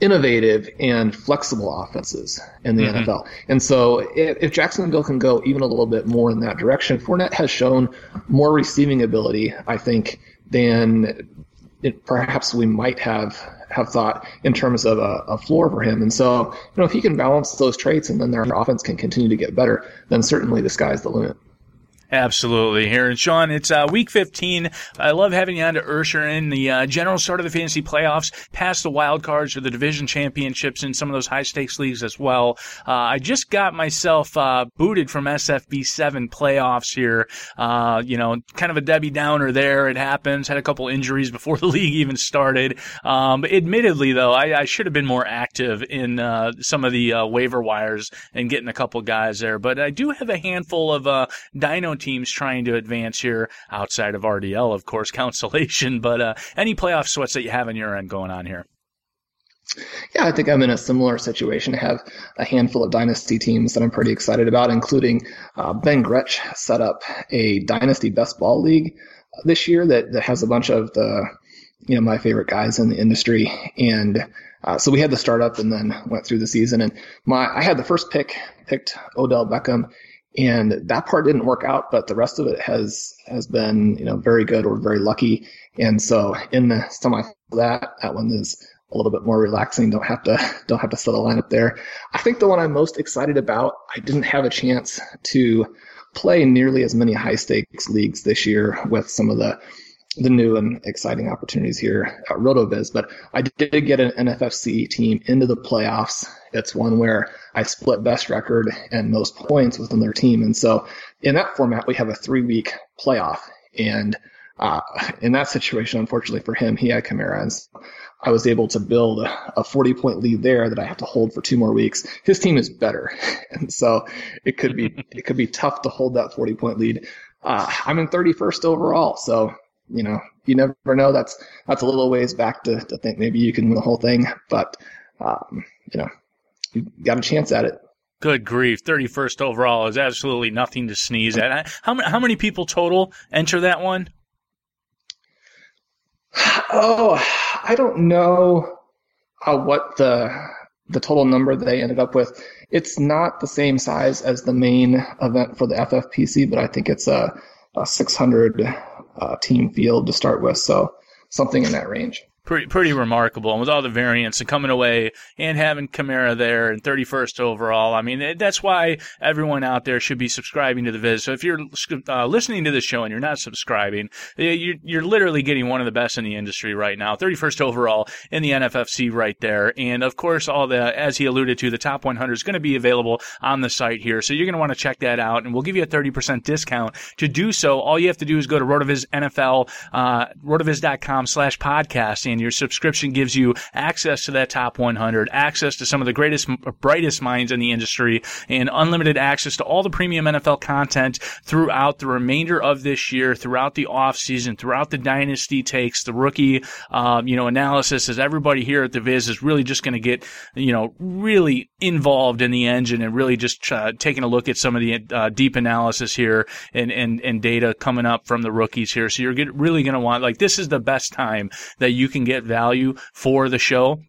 [0.00, 3.10] innovative and flexible offenses in the mm-hmm.
[3.10, 3.26] NFL.
[3.48, 6.98] And so if, if, Jacksonville can go even a little bit more in that direction,
[6.98, 7.88] Fournette has shown
[8.28, 10.20] more receiving ability, I think,
[10.50, 11.28] than
[11.82, 13.38] it, perhaps we might have
[13.70, 16.00] have thought in terms of a, a, floor for him.
[16.00, 18.96] And so, you know, if he can balance those traits and then their offense can
[18.96, 21.36] continue to get better, then certainly the sky's the limit.
[22.12, 22.88] Absolutely.
[22.88, 24.70] Here, and Sean, it's uh, week 15.
[24.98, 27.82] I love having you on to Ursher in the uh, general start of the fantasy
[27.82, 31.80] playoffs, past the wild cards or the division championships in some of those high stakes
[31.80, 32.58] leagues as well.
[32.86, 37.28] Uh, I just got myself uh, booted from SFB 7 playoffs here.
[37.58, 39.88] Uh, you know, kind of a Debbie Downer there.
[39.88, 40.46] It happens.
[40.46, 42.78] Had a couple injuries before the league even started.
[43.02, 47.14] Um, admittedly, though, I, I, should have been more active in uh, some of the
[47.28, 49.58] waiver wires and getting a couple guys there.
[49.58, 54.22] But I do have a handful of Dino teams trying to advance here outside of
[54.22, 56.00] RDL, of course, consolation.
[56.00, 58.66] But uh, any playoff sweats that you have on your end going on here?
[60.14, 61.74] Yeah, I think I'm in a similar situation.
[61.74, 62.00] I have
[62.38, 65.26] a handful of dynasty teams that I'm pretty excited about, including
[65.56, 68.96] uh, Ben Gretch set up a dynasty best ball league
[69.44, 71.24] this year that, that has a bunch of the
[71.86, 74.24] you know my favorite guys in the industry and
[74.64, 76.92] uh, so we had the startup and then went through the season and
[77.24, 79.90] my I had the first pick picked Odell Beckham
[80.36, 84.04] and that part didn't work out, but the rest of it has has been you
[84.04, 85.46] know very good or very lucky.
[85.78, 88.56] And so in the semi that that one is
[88.92, 89.90] a little bit more relaxing.
[89.90, 91.78] Don't have to don't have to set a lineup there.
[92.12, 93.74] I think the one I'm most excited about.
[93.94, 95.74] I didn't have a chance to
[96.14, 99.58] play nearly as many high stakes leagues this year with some of the
[100.18, 102.90] the new and exciting opportunities here at RotoViz.
[102.90, 106.26] But I did get an NFFC team into the playoffs.
[106.54, 110.42] It's one where I split best record and most points within their team.
[110.42, 110.86] And so
[111.22, 113.40] in that format, we have a three week playoff.
[113.78, 114.16] And
[114.58, 114.80] uh,
[115.20, 117.04] in that situation, unfortunately for him, he had.
[117.10, 117.82] And so
[118.22, 121.32] I was able to build a 40 point lead there that I have to hold
[121.32, 122.06] for two more weeks.
[122.22, 123.12] His team is better.
[123.50, 124.06] And so
[124.44, 127.08] it could be, it could be tough to hold that 40 point lead.
[127.42, 129.16] Uh, I'm in 31st overall.
[129.16, 129.54] So
[129.88, 131.12] you know, you never know.
[131.12, 133.98] That's that's a little ways back to, to think maybe you can win the whole
[133.98, 134.76] thing, but
[135.20, 136.08] um, you know,
[136.76, 137.74] you got a chance at it.
[138.20, 138.80] Good grief!
[138.80, 141.70] Thirty first overall is absolutely nothing to sneeze at.
[141.82, 144.08] How many how many people total enter that one?
[146.72, 147.22] Oh,
[147.62, 148.78] I don't know
[149.44, 150.30] uh, what the
[150.88, 152.40] the total number they ended up with,
[152.70, 156.88] it's not the same size as the main event for the FFPC, but I think
[156.88, 157.38] it's a,
[157.76, 158.62] a 600
[159.18, 160.58] uh, team field to start with.
[160.58, 160.94] So
[161.28, 163.50] something in that range pretty pretty remarkable.
[163.50, 167.94] And with all the variants and coming away and having Kamara there and 31st overall,
[167.94, 171.24] I mean that's why everyone out there should be subscribing to the Viz.
[171.24, 171.60] So if you're
[172.08, 175.84] uh, listening to this show and you're not subscribing, you're, you're literally getting one of
[175.84, 177.16] the best in the industry right now.
[177.16, 181.58] 31st overall in the NFFC right there, and of course all the as he alluded
[181.58, 184.22] to, the top 100 is going to be available on the site here.
[184.22, 186.44] So you're going to want to check that out, and we'll give you a 30%
[186.44, 187.80] discount to do so.
[187.80, 192.40] All you have to do is go to Rotoviz NFL, uh, rotoviz.com slash podcast and
[192.42, 196.48] your subscription gives you access to that top 100, access to some of the greatest,
[196.82, 201.98] brightest minds in the industry, and unlimited access to all the premium NFL content throughout
[201.98, 206.62] the remainder of this year, throughout the off season, throughout the dynasty takes, the rookie,
[206.90, 208.10] um, you know, analysis.
[208.10, 211.70] As everybody here at the Viz is really just going to get, you know, really
[211.80, 215.06] involved in the engine and really just uh, taking a look at some of the
[215.10, 219.08] uh, deep analysis here and, and and data coming up from the rookies here.
[219.08, 222.08] So you're get, really going to want like this is the best time that you
[222.08, 224.00] can get value for the show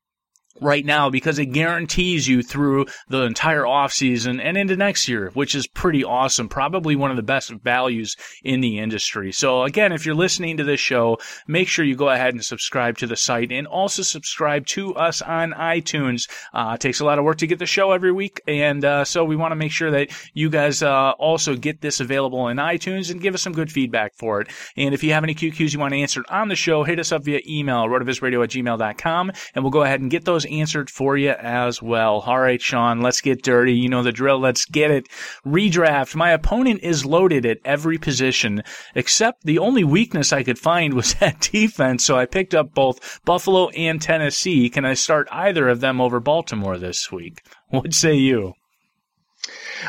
[0.62, 5.56] right now because it guarantees you through the entire offseason and into next year, which
[5.56, 6.50] is pretty awesome.
[6.50, 9.32] Probably one of the best values in the industry.
[9.32, 12.98] So again, if you're listening to this show, make sure you go ahead and subscribe
[13.00, 16.30] to the site and also subscribe to us on iTunes.
[16.54, 18.42] Uh, it takes a lot of work to get the show every week.
[18.48, 22.00] And, uh, so we want to make sure that you guys, uh, also get this
[22.00, 24.50] available in iTunes and give us some good feedback for it.
[24.76, 27.24] And if you have any QQs you want answered on the show, hit us up
[27.24, 31.32] via email, rotovizradio at gmail.com, and we'll go ahead and get those answered for you
[31.32, 32.22] as well.
[32.26, 33.74] All right, Sean, let's get dirty.
[33.74, 34.40] You know the drill.
[34.40, 35.08] Let's get it.
[35.46, 36.16] Redraft.
[36.16, 38.64] My opponent is loaded at every position,
[38.96, 42.04] except the only weakness I could find was at defense.
[42.04, 44.70] So I picked up both Buffalo and Tennessee.
[44.70, 47.42] Can I start either of them over Baltimore this week?
[47.70, 48.54] What say you?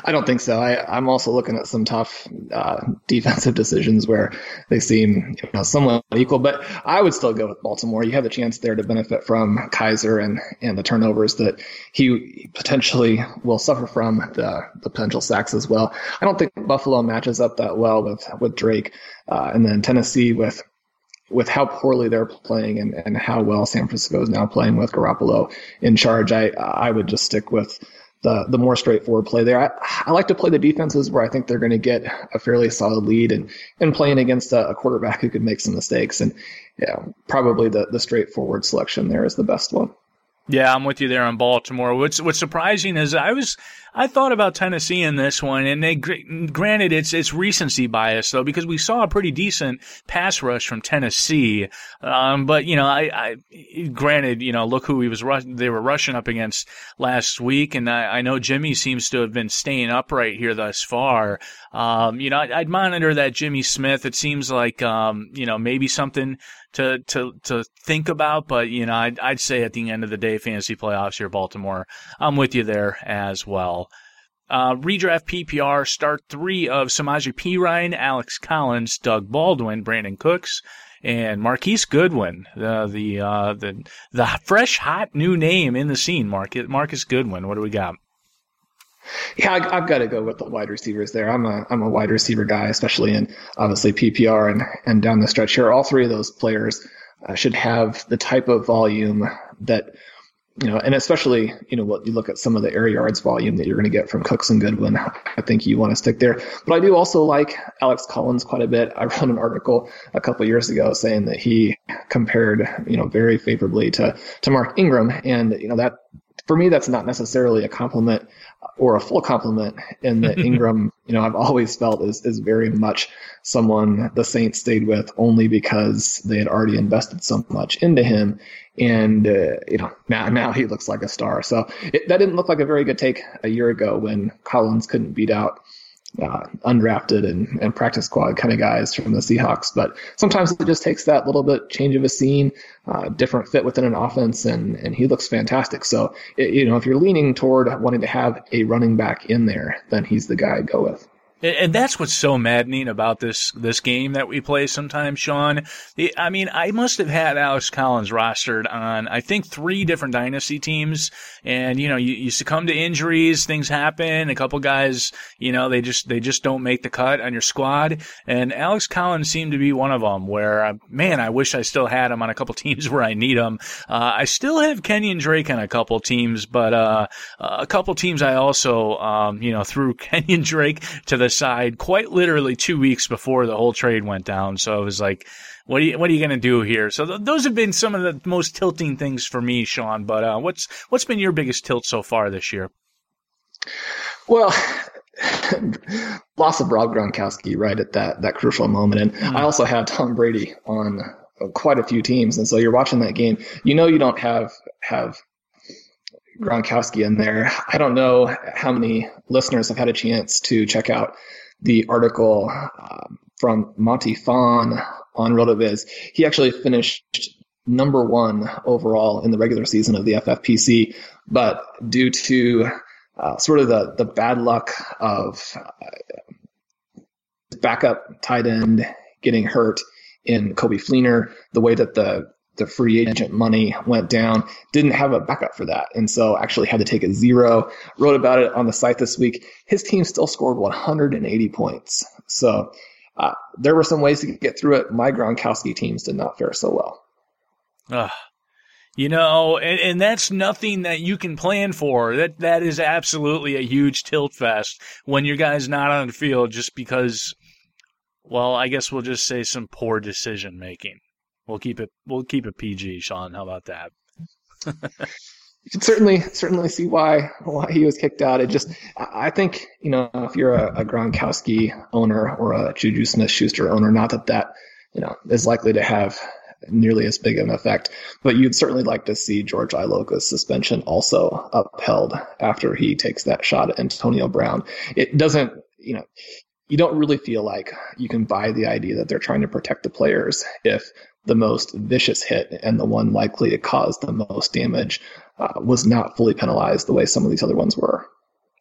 [0.05, 0.61] I don't think so.
[0.61, 4.33] I, am also looking at some tough uh, defensive decisions where
[4.69, 8.05] they seem you know, somewhat equal, but I would still go with Baltimore.
[8.05, 11.61] You have the chance there to benefit from Kizer and, and the turnovers that
[11.93, 15.95] he potentially will suffer from, the, the potential sacks as well.
[16.21, 18.93] I don't think Buffalo matches up that well with, with Drake.
[19.29, 20.63] Uh, and then Tennessee with
[21.31, 24.93] with how poorly they're playing and, and how well San Francisco is now playing with
[24.93, 27.79] Garoppolo in charge, I I would just stick with
[28.23, 29.61] the the more straightforward play there.
[29.61, 29.71] I,
[30.07, 32.03] I like to play the defenses where I think they're going to get
[32.35, 35.75] a fairly solid lead and and playing against a, a quarterback who could make some
[35.75, 36.21] mistakes.
[36.21, 36.35] And
[36.79, 36.97] yeah,
[37.29, 39.91] probably the the straightforward selection there is the best one.
[40.49, 41.95] Yeah, I'm with you there on Baltimore.
[41.95, 43.57] What's what's surprising is I was
[43.95, 48.45] I thought about Tennessee in this one, and they granted it's it's recency bias though
[48.45, 51.69] because we saw a pretty decent pass rush from Tennessee,
[52.01, 55.71] um, but you know I, I granted you know look who he was rush- they
[55.71, 56.69] were rushing up against
[56.99, 60.83] last week, and I, I know Jimmy seems to have been staying upright here thus
[60.83, 61.41] far.
[61.73, 64.07] Um, you know I'd, I'd, monitor that Jimmy Smith.
[64.07, 66.39] It seems like um, you know maybe something
[66.73, 68.49] to to to think about.
[68.49, 71.29] But you know, I'd, I'd say at the end of the day, fantasy playoffs here,
[71.29, 71.87] Baltimore.
[72.19, 73.88] I'm with you there as well.
[74.51, 80.63] Uh, redraft PPR start three of Samaje Perine, Alex Collins, Doug Baldwin, Brandin Cooks,
[81.03, 86.29] and Marquise Goodwin, the the uh, the the fresh hot new name in the scene.
[86.29, 87.47] Marcus Marcus Goodwin.
[87.47, 87.97] What do we got?
[89.37, 91.31] Yeah, I, have got to go with the wide receivers there.
[91.31, 95.29] I'm a I'm a wide receiver guy, especially in obviously PPR and and down the
[95.29, 95.71] stretch here.
[95.71, 96.87] All three of those players
[97.27, 99.29] uh, should have the type of volume
[99.61, 99.95] that
[100.61, 103.21] you know, and especially you know what you look at some of the air yards
[103.21, 104.97] volume that you're going to get from Cooks and Goodwin.
[104.97, 106.41] I think you want to stick there.
[106.67, 108.93] But I do also like Alex Collins quite a bit.
[108.97, 113.39] I wrote an article a couple years ago saying that he compared you know very
[113.39, 115.95] favorably to to Mark Ingram, and you know that
[116.49, 118.27] for me, that's not necessarily a compliment
[118.79, 122.71] or a full compliment in that Ingram, you know, I've always felt is, is very
[122.71, 123.11] much
[123.43, 128.41] someone the Saints stayed with only because they had already invested so much into him.
[128.79, 131.43] And, uh, you know, now, now he looks like a star.
[131.43, 134.87] So it, that didn't look like a very good take a year ago when Collins
[134.87, 135.61] couldn't beat out
[136.23, 139.75] uh, undrafted and, and practice squad kind of guys from the Seahawks.
[139.75, 142.53] But sometimes it just takes that little bit change of a scene,
[142.87, 145.85] uh, different fit within an offense, and and he looks fantastic.
[145.85, 149.47] So it, you know, if you're leaning toward wanting to have a running back in
[149.47, 151.07] there, then he's the guy I'd go with.
[151.41, 155.63] And that's what's so maddening about this this game that we play sometimes, Sean.
[156.17, 160.59] I mean, I must have had Alex Collins rostered on I think three different dynasty
[160.59, 161.13] teams,
[161.45, 164.31] and you know, you, you succumb to injuries, things happen.
[164.31, 167.43] A couple guys, you know, they just they just don't make the cut on your
[167.43, 170.27] squad, and Alex Collins seemed to be one of them.
[170.27, 173.15] Where uh, man, I wish I still had him on a couple teams where I
[173.15, 173.61] need him.
[173.89, 177.07] Uh, I still have Kenyon Drake on a couple teams, but uh,
[177.39, 182.11] a couple teams I also um, you know threw Kenyon Drake to the side quite
[182.11, 184.57] literally two weeks before the whole trade went down.
[184.57, 185.27] So I was like,
[185.67, 186.91] what are you, what are you going to do here?
[186.91, 190.05] So th- those have been some of the most tilting things for me, Sean.
[190.05, 192.71] But uh, what's what's been your biggest tilt so far this year?
[194.29, 194.55] Well,
[196.37, 199.37] loss of Rob Gronkowski right at that that crucial moment, and mm.
[199.37, 201.01] I also have Tom Brady on
[201.55, 203.39] quite a few teams, and so you're watching that game.
[203.65, 205.19] You know, you don't have have
[206.41, 207.51] Gronkowski in there.
[207.67, 211.17] I don't know how many listeners have had a chance to check out
[211.61, 213.07] the article uh,
[213.39, 214.81] from Monty Phan
[215.15, 215.89] on RotoViz.
[216.15, 220.95] He actually finished number one overall in the regular season of the FFPC,
[221.27, 222.71] but due to
[223.19, 227.01] uh, sort of the, the bad luck of uh,
[227.61, 228.87] backup tight end
[229.23, 229.81] getting hurt
[230.25, 235.13] in Coby Fleener, the way that the the free agent money went down, didn't have
[235.13, 235.89] a backup for that.
[235.95, 237.71] And so actually had to take a zero.
[237.99, 239.45] Wrote about it on the site this week.
[239.67, 242.05] His team still scored 180 points.
[242.27, 242.73] So
[243.17, 244.93] uh, there were some ways to get through it.
[244.93, 247.03] My Gronkowski teams did not fare so well.
[247.91, 248.11] Uh,
[248.97, 252.17] you know, and, and that's nothing that you can plan for.
[252.17, 256.51] That that is absolutely a huge tilt fest when your guy's not on the field
[256.51, 257.35] just because
[258.25, 260.99] well, I guess we'll just say some poor decision making.
[261.49, 261.91] We'll keep it.
[262.07, 263.33] We'll keep it PG, Sean.
[263.33, 263.91] How about that?
[264.67, 268.41] you can certainly certainly see why why he was kicked out.
[268.41, 273.07] It just I think you know if you're a, a Gronkowski owner or a Juju
[273.07, 274.53] Smith Schuster owner, not that that
[274.93, 276.21] you know is likely to have
[276.69, 277.89] nearly as big an effect,
[278.23, 283.45] but you'd certainly like to see George Iloka's suspension also upheld after he takes that
[283.45, 284.65] shot at Antonio Brown.
[284.97, 286.05] It doesn't you know
[286.69, 289.83] you don't really feel like you can buy the idea that they're trying to protect
[289.83, 290.93] the players if
[291.29, 295.01] the most vicious hit and the one likely to cause the most damage
[295.39, 298.09] uh, was not fully penalized the way some of these other ones were.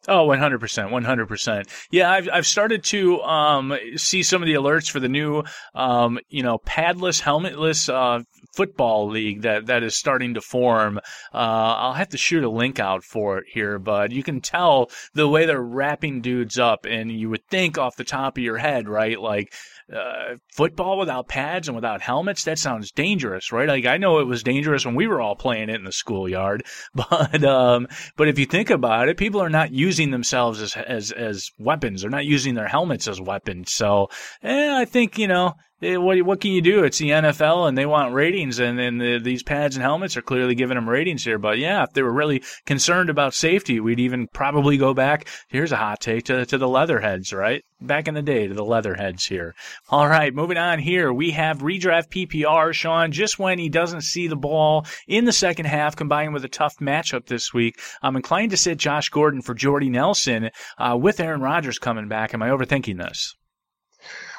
[0.06, 1.68] Oh, 100%, 100%.
[1.90, 5.42] Yeah, I've, I've started to, um, see some of the alerts for the new,
[5.74, 8.22] um, you know, padless, helmetless, uh,
[8.54, 10.98] football league that, that is starting to form.
[11.34, 14.90] Uh, I'll have to shoot a link out for it here, but you can tell
[15.12, 18.56] the way they're wrapping dudes up and you would think off the top of your
[18.56, 19.20] head, right?
[19.20, 19.52] Like,
[19.94, 23.68] uh, football without pads and without helmets, that sounds dangerous, right?
[23.68, 26.64] Like I know it was dangerous when we were all playing it in the schoolyard,
[26.94, 31.12] but um, but if you think about it, people are not using themselves as as
[31.12, 32.02] as weapons.
[32.02, 33.72] They're not using their helmets as weapons.
[33.72, 34.08] So,
[34.42, 36.82] eh, I think you know What what can you do?
[36.82, 40.74] It's the NFL, and they want ratings, and these pads and helmets are clearly giving
[40.74, 41.38] them ratings here.
[41.38, 45.28] But yeah, if they were really concerned about safety, we'd even probably go back.
[45.48, 47.62] Here's a hot take to to the Leatherheads, right?
[47.80, 49.54] Back in the day, to the Leatherheads here.
[49.88, 52.72] All right, moving on here, we have redraft PPR.
[52.72, 56.48] Sean, just when he doesn't see the ball in the second half, combined with a
[56.48, 61.20] tough matchup this week, I'm inclined to sit Josh Gordon for Jordy Nelson uh, with
[61.20, 62.34] Aaron Rodgers coming back.
[62.34, 63.36] Am I overthinking this?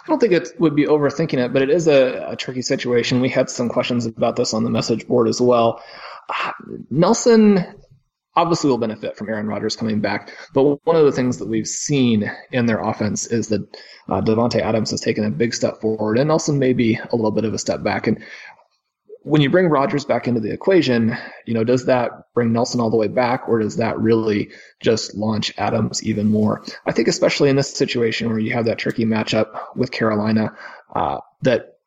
[0.04, 3.22] I don't think it would be overthinking it, but it is a, a, tricky situation.
[3.22, 5.84] We had some questions about this on the message board as well.
[6.30, 6.52] Uh,
[6.90, 7.66] Nelson
[8.36, 11.68] obviously will benefit from Aaron Rodgers coming back, but one of the things that we've
[11.68, 13.62] seen in their offense is that
[14.08, 17.32] uh, Davante Adams has taken a big step forward, and Nelson may be a little
[17.32, 18.08] bit of a step back.
[18.08, 18.24] And
[19.24, 22.90] when you bring Rodgers back into the equation, you know, does that bring Nelson all
[22.90, 26.64] the way back or does that really just launch Adams even more?
[26.86, 30.56] I think especially in this situation where you have that tricky matchup with Carolina,
[30.96, 31.80] uh, that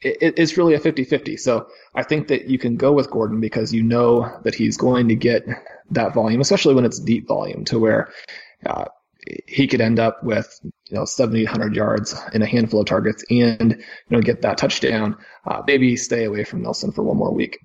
[0.00, 1.38] it, it's really a 50-50.
[1.38, 5.08] So I think that you can go with Gordon because you know that he's going
[5.08, 5.46] to get
[5.90, 8.12] that volume, especially when it's deep volume to where,
[8.64, 8.86] uh,
[9.46, 13.72] he could end up with you know 7,800 yards and a handful of targets and
[13.72, 15.16] you know get that touchdown.
[15.46, 17.58] Uh, maybe stay away from Nelson for one more week.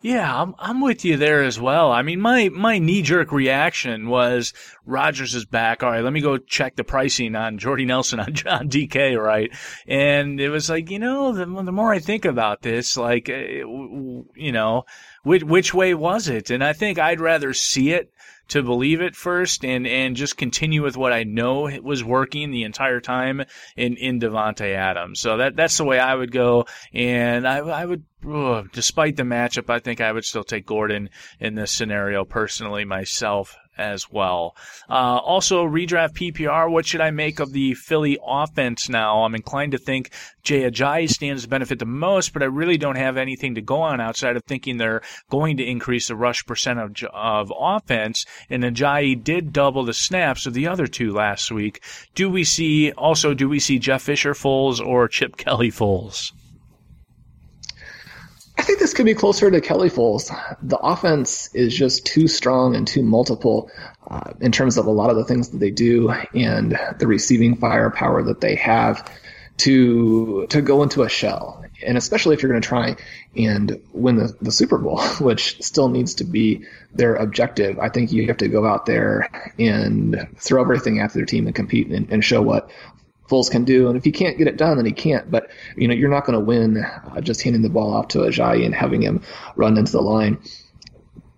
[0.00, 1.90] Yeah, I'm I'm with you there as well.
[1.90, 4.52] I mean, my my knee jerk reaction was
[4.86, 5.82] Rodgers is back.
[5.82, 9.50] All right, let me go check the pricing on Jordy Nelson on John DK, right?
[9.88, 13.64] And it was like, you know, the, the more I think about this, like, eh,
[13.64, 14.84] you know,
[15.24, 16.50] which which way was it?
[16.50, 18.12] And I think I'd rather see it
[18.48, 22.64] to believe it first and, and just continue with what I know was working the
[22.64, 23.42] entire time
[23.76, 25.20] in, in Davante Adams.
[25.20, 26.66] So that, that's the way I would go.
[26.92, 31.10] And I, I would, ugh, despite the matchup, I think I would still take Gordon
[31.38, 34.56] in this scenario personally myself as well.
[34.88, 36.70] Uh, also, redraft PPR.
[36.70, 39.22] What should I make of the Philly offense now?
[39.22, 40.10] I'm inclined to think
[40.42, 43.82] Jay Ajayi stands to benefit the most, but I really don't have anything to go
[43.82, 48.24] on outside of thinking they're going to increase the rush percentage of offense.
[48.50, 51.82] And Ajayi did double the snaps of the other two last week.
[52.14, 53.34] Do we see also?
[53.34, 56.32] Do we see Jeff Fisher Foles or Chip Kelly Foles?
[58.58, 60.28] I think this could be closer to Kelly Foles.
[60.62, 63.70] The offense is just too strong and too multiple
[64.08, 67.56] uh, in terms of a lot of the things that they do and the receiving
[67.56, 69.08] firepower that they have
[69.58, 71.64] to to go into a shell.
[71.86, 72.96] And especially if you're going to try
[73.36, 78.10] and win the, the Super Bowl, which still needs to be their objective, I think
[78.10, 82.10] you have to go out there and throw everything after their team and compete and,
[82.10, 82.70] and show what
[83.28, 83.88] Foles can do.
[83.88, 85.30] And if he can't get it done, then he can't.
[85.30, 88.18] But you know, you're not going to win uh, just handing the ball off to
[88.18, 89.22] Ajayi and having him
[89.56, 90.38] run into the line.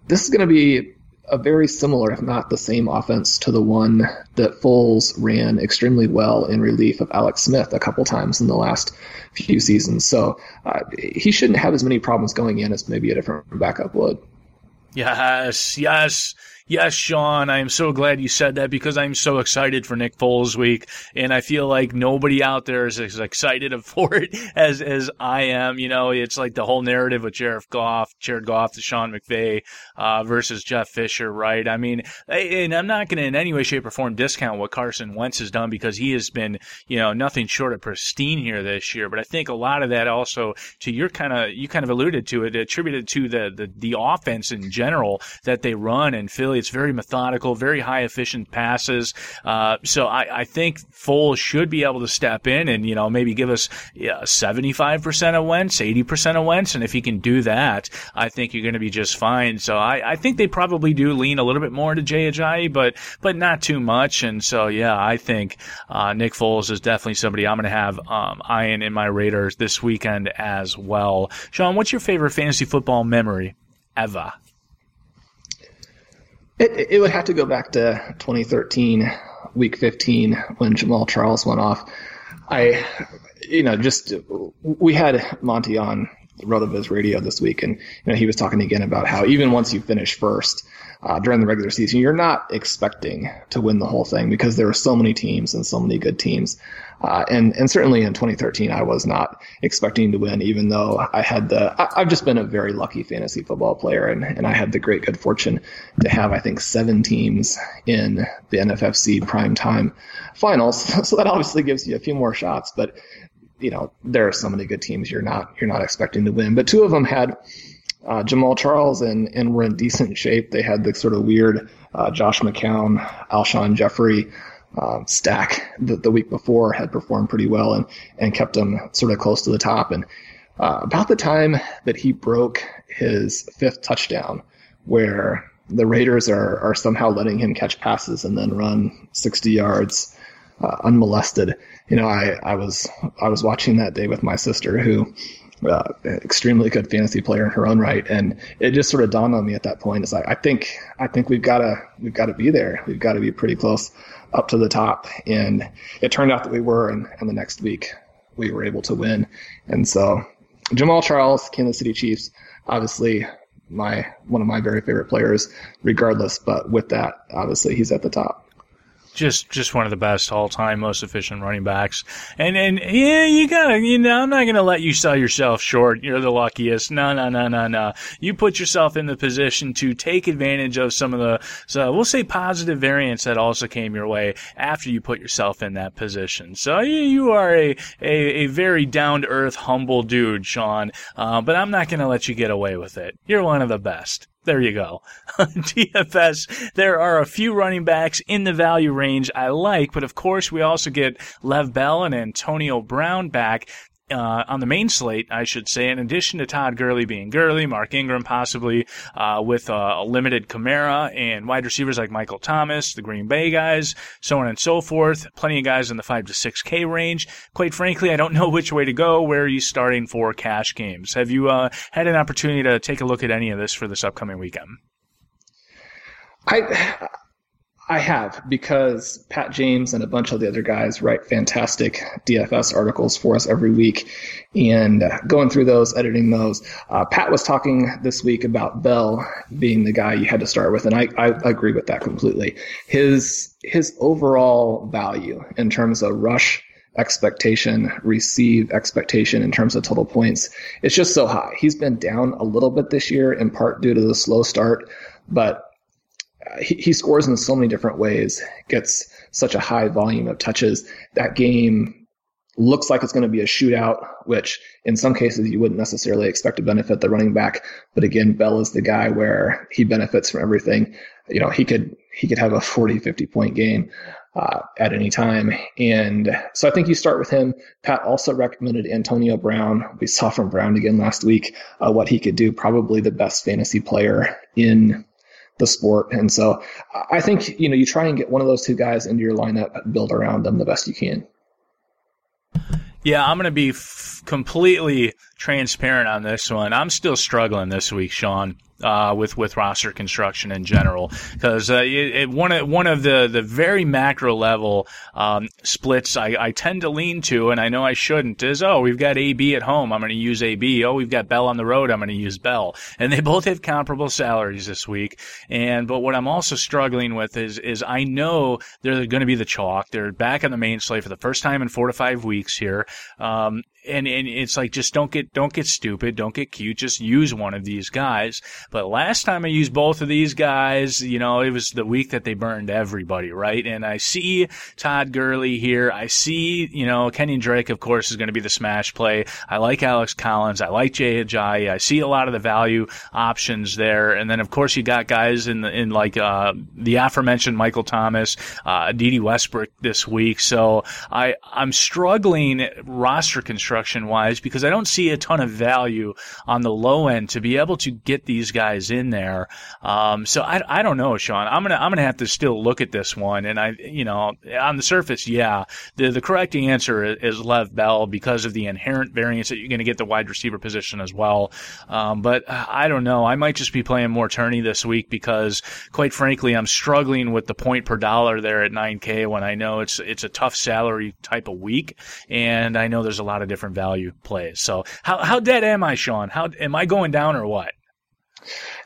[0.08, 0.94] This is going to be
[1.30, 6.06] a very similar, if not the same, offense to the one that Foles ran extremely
[6.06, 8.92] well in relief of Alex Smith a couple times in the last
[9.34, 10.04] few seasons.
[10.04, 13.94] So uh, he shouldn't have as many problems going in as maybe a different backup
[13.94, 14.18] would.
[14.94, 16.34] Yes, yes.
[16.70, 20.16] Yes, Sean, I am so glad you said that because I'm so excited for Nick
[20.16, 24.80] Foles week, and I feel like nobody out there is as excited for it as
[24.80, 25.80] as I am.
[25.80, 29.62] You know, it's like the whole narrative with Jared Goff, Jared Goff to Sean McVay
[29.96, 31.66] uh, versus Jeff Fisher, right?
[31.66, 34.70] I mean, and I'm not going to in any way, shape, or form discount what
[34.70, 38.62] Carson Wentz has done because he has been, you know, nothing short of pristine here
[38.62, 39.08] this year.
[39.08, 41.90] But I think a lot of that also to your kind of you kind of
[41.90, 46.28] alluded to it, attributed to the the, the offense in general that they run in
[46.28, 49.14] Philly it's very methodical, very high efficient passes.
[49.44, 53.08] Uh, so I, I, think Foles should be able to step in and, you know,
[53.08, 56.74] maybe give us yeah, 75% of Wentz, 80% of Wentz.
[56.74, 59.58] And if he can do that, I think you're going to be just fine.
[59.58, 62.72] So I, I think they probably do lean a little bit more into Jay Ajayi,
[62.72, 64.22] but, but not too much.
[64.22, 65.56] And so, yeah, I think,
[65.88, 69.56] uh, Nick Foles is definitely somebody I'm going to have, um, eyeing in my radars
[69.56, 71.30] this weekend as well.
[71.50, 73.56] Sean, what's your favorite fantasy football memory
[73.96, 74.32] ever?
[76.60, 79.10] It, it would have to go back to 2013,
[79.54, 81.90] week 15, when Jamaal Charles went off.
[82.50, 82.84] I,
[83.40, 84.12] you know, just
[84.62, 86.10] we had Monty on
[86.42, 89.72] RotoViz Radio this week, and you know he was talking again about how even once
[89.72, 90.66] you finish first,
[91.02, 94.68] uh, during the regular season, you're not expecting to win the whole thing because there
[94.68, 96.58] are so many teams and so many good teams.
[97.00, 101.22] Uh, and and certainly in 2013, I was not expecting to win, even though I
[101.22, 101.74] had the.
[101.80, 104.78] I, have just been a very lucky fantasy football player, and and I had the
[104.78, 105.60] great good fortune
[106.00, 109.94] to have I think seven teams in the NFFC prime time
[110.34, 110.90] finals.
[111.10, 112.94] So that obviously gives you a few more shots, but
[113.58, 116.54] you know there are so many good teams you're not you're not expecting to win.
[116.54, 117.36] But two of them had
[118.06, 120.50] uh, Jamaal Charles and, and were in decent shape.
[120.50, 124.30] They had the sort of weird uh, Josh McCown, Alshon Jeffery
[124.76, 127.86] uh, stack that the week before had performed pretty well and,
[128.18, 129.90] and kept him sort of close to the top.
[129.90, 130.04] And
[130.58, 134.42] uh, about the time that he broke his fifth touchdown,
[134.84, 140.16] where the Raiders are, are somehow letting him catch passes and then run 60 yards
[140.60, 141.54] uh, unmolested.
[141.88, 142.88] You know, I, I was
[143.20, 145.14] I was watching that day with my sister who
[145.68, 149.34] uh, extremely good fantasy player in her own right, and it just sort of dawned
[149.34, 150.02] on me at that point.
[150.02, 152.82] It's like I think I think we've got to we've got to be there.
[152.86, 153.90] We've got to be pretty close
[154.32, 155.68] up to the top, and
[156.00, 156.88] it turned out that we were.
[156.88, 157.92] And, and the next week
[158.36, 159.26] we were able to win,
[159.68, 160.24] and so
[160.70, 162.30] Jamaal Charles, Kansas City Chiefs,
[162.66, 163.26] obviously
[163.68, 166.38] my one of my very favorite players, regardless.
[166.38, 168.49] But with that, obviously he's at the top
[169.14, 172.04] just just one of the best all time, most efficient running backs.
[172.38, 176.02] And and yeah, you gotta you know I'm not gonna let you sell yourself short.
[176.02, 176.90] You're the luckiest.
[176.90, 177.92] No no no no no.
[178.20, 182.04] You put yourself in the position to take advantage of some of the so we'll
[182.04, 186.54] say positive variants that also came your way after you put yourself in that position.
[186.54, 190.92] So you, you are a, a, a very down to earth, humble dude, Sean.
[191.16, 193.18] Uh, but I'm not gonna let you get away with it.
[193.26, 194.28] You're one of the best.
[194.50, 195.02] There you go.
[195.38, 200.16] DFS, there are a few running backs in the value range I like, but of
[200.16, 203.70] course we also get Lev Bell and Antonio Brown back
[204.10, 207.66] uh, on the main slate, I should say, in addition to Todd Gurley being Gurley,
[207.66, 212.94] Mark Ingram possibly uh, with uh, a limited Kamara and wide receivers like Michael Thomas,
[212.94, 215.26] the Green Bay guys, so on and so forth.
[215.36, 217.28] Plenty of guys in the five to six K range.
[217.54, 219.22] Quite frankly, I don't know which way to go.
[219.22, 221.14] Where are you starting for cash games?
[221.14, 223.88] Have you uh, had an opportunity to take a look at any of this for
[223.88, 224.68] this upcoming weekend?
[226.46, 227.08] I
[227.90, 232.72] I have because Pat James and a bunch of the other guys write fantastic DFS
[232.72, 234.08] articles for us every week.
[234.54, 239.28] And uh, going through those, editing those, uh, Pat was talking this week about Bell
[239.58, 242.56] being the guy you had to start with, and I, I agree with that completely.
[242.86, 246.62] His his overall value in terms of rush
[246.96, 250.48] expectation, receive expectation in terms of total points,
[250.82, 251.54] it's just so high.
[251.58, 254.88] He's been down a little bit this year, in part due to the slow start,
[255.28, 255.69] but
[256.60, 260.88] he, scores in so many different ways, gets such a high volume of touches.
[261.14, 262.06] That game
[262.56, 266.28] looks like it's going to be a shootout, which in some cases you wouldn't necessarily
[266.28, 267.64] expect to benefit the running back.
[267.94, 270.94] But again, Bell is the guy where he benefits from everything.
[271.28, 273.90] You know, he could, he could have a 40, 50 point game,
[274.36, 275.52] uh, at any time.
[275.78, 277.54] And so I think you start with him.
[277.82, 279.84] Pat also recommended Antonio Brown.
[280.00, 282.52] We saw from Brown again last week, uh, what he could do.
[282.52, 285.04] Probably the best fantasy player in
[285.60, 286.12] the sport.
[286.12, 286.60] And so
[287.12, 289.36] I think, you know, you try and get one of those two guys into your
[289.36, 291.24] lineup, build around them the best you can.
[293.04, 293.72] Yeah, I'm going to be
[294.24, 296.72] completely transparent on this one.
[296.72, 301.82] I'm still struggling this week, Sean uh, with with roster construction in general because uh,
[301.82, 306.50] it, it, one of one of the the very macro level um, splits I, I
[306.52, 309.62] tend to lean to, and I know I shouldn't, is oh we've got AB at
[309.62, 310.84] home, I'm going to use AB.
[310.84, 313.44] Oh we've got Bell on the road, I'm going to use Bell, and they both
[313.44, 315.18] have comparable salaries this week.
[315.48, 319.34] And but what I'm also struggling with is is I know they're going to be
[319.34, 319.90] the chalk.
[319.90, 322.56] They're back on the main slate for the first time in four to five weeks
[322.56, 322.86] here.
[323.18, 327.00] Um, and and it's like just don't get don't get stupid, don't get cute, just
[327.00, 328.42] use one of these guys.
[328.70, 332.10] But last time I used both of these guys, you know, it was the week
[332.10, 333.66] that they burned everybody, right?
[333.66, 335.90] And I see Todd Gurley here.
[335.90, 339.24] I see, you know, Kenyon Drake, of course, is going to be the smash play.
[339.48, 340.60] I like Alex Collins.
[340.60, 341.70] I like Jay Ajayi.
[341.70, 344.12] I see a lot of the value options there.
[344.12, 347.84] And then, of course, you got guys in the, in like, uh, the aforementioned Michael
[347.84, 350.40] Thomas, uh, Westbrook this week.
[350.40, 353.69] So I, I'm struggling roster construction
[354.06, 356.14] wise because I don't see a ton of value
[356.46, 359.48] on the low end to be able to get these guys in there.
[359.82, 361.46] Um, so I, I don't know, Sean.
[361.46, 363.44] I'm gonna I'm gonna have to still look at this one.
[363.46, 365.64] And I, you know, on the surface, yeah,
[365.96, 369.78] the the correct answer is Lev Bell because of the inherent variance that you're going
[369.78, 371.52] to get the wide receiver position as well.
[371.88, 373.24] Um, but I don't know.
[373.24, 377.46] I might just be playing more tourney this week because, quite frankly, I'm struggling with
[377.46, 381.14] the point per dollar there at 9K when I know it's it's a tough salary
[381.22, 384.60] type of week, and I know there's a lot of different value plays.
[384.60, 386.28] So how how dead am I, Sean?
[386.28, 387.72] How am I going down or what?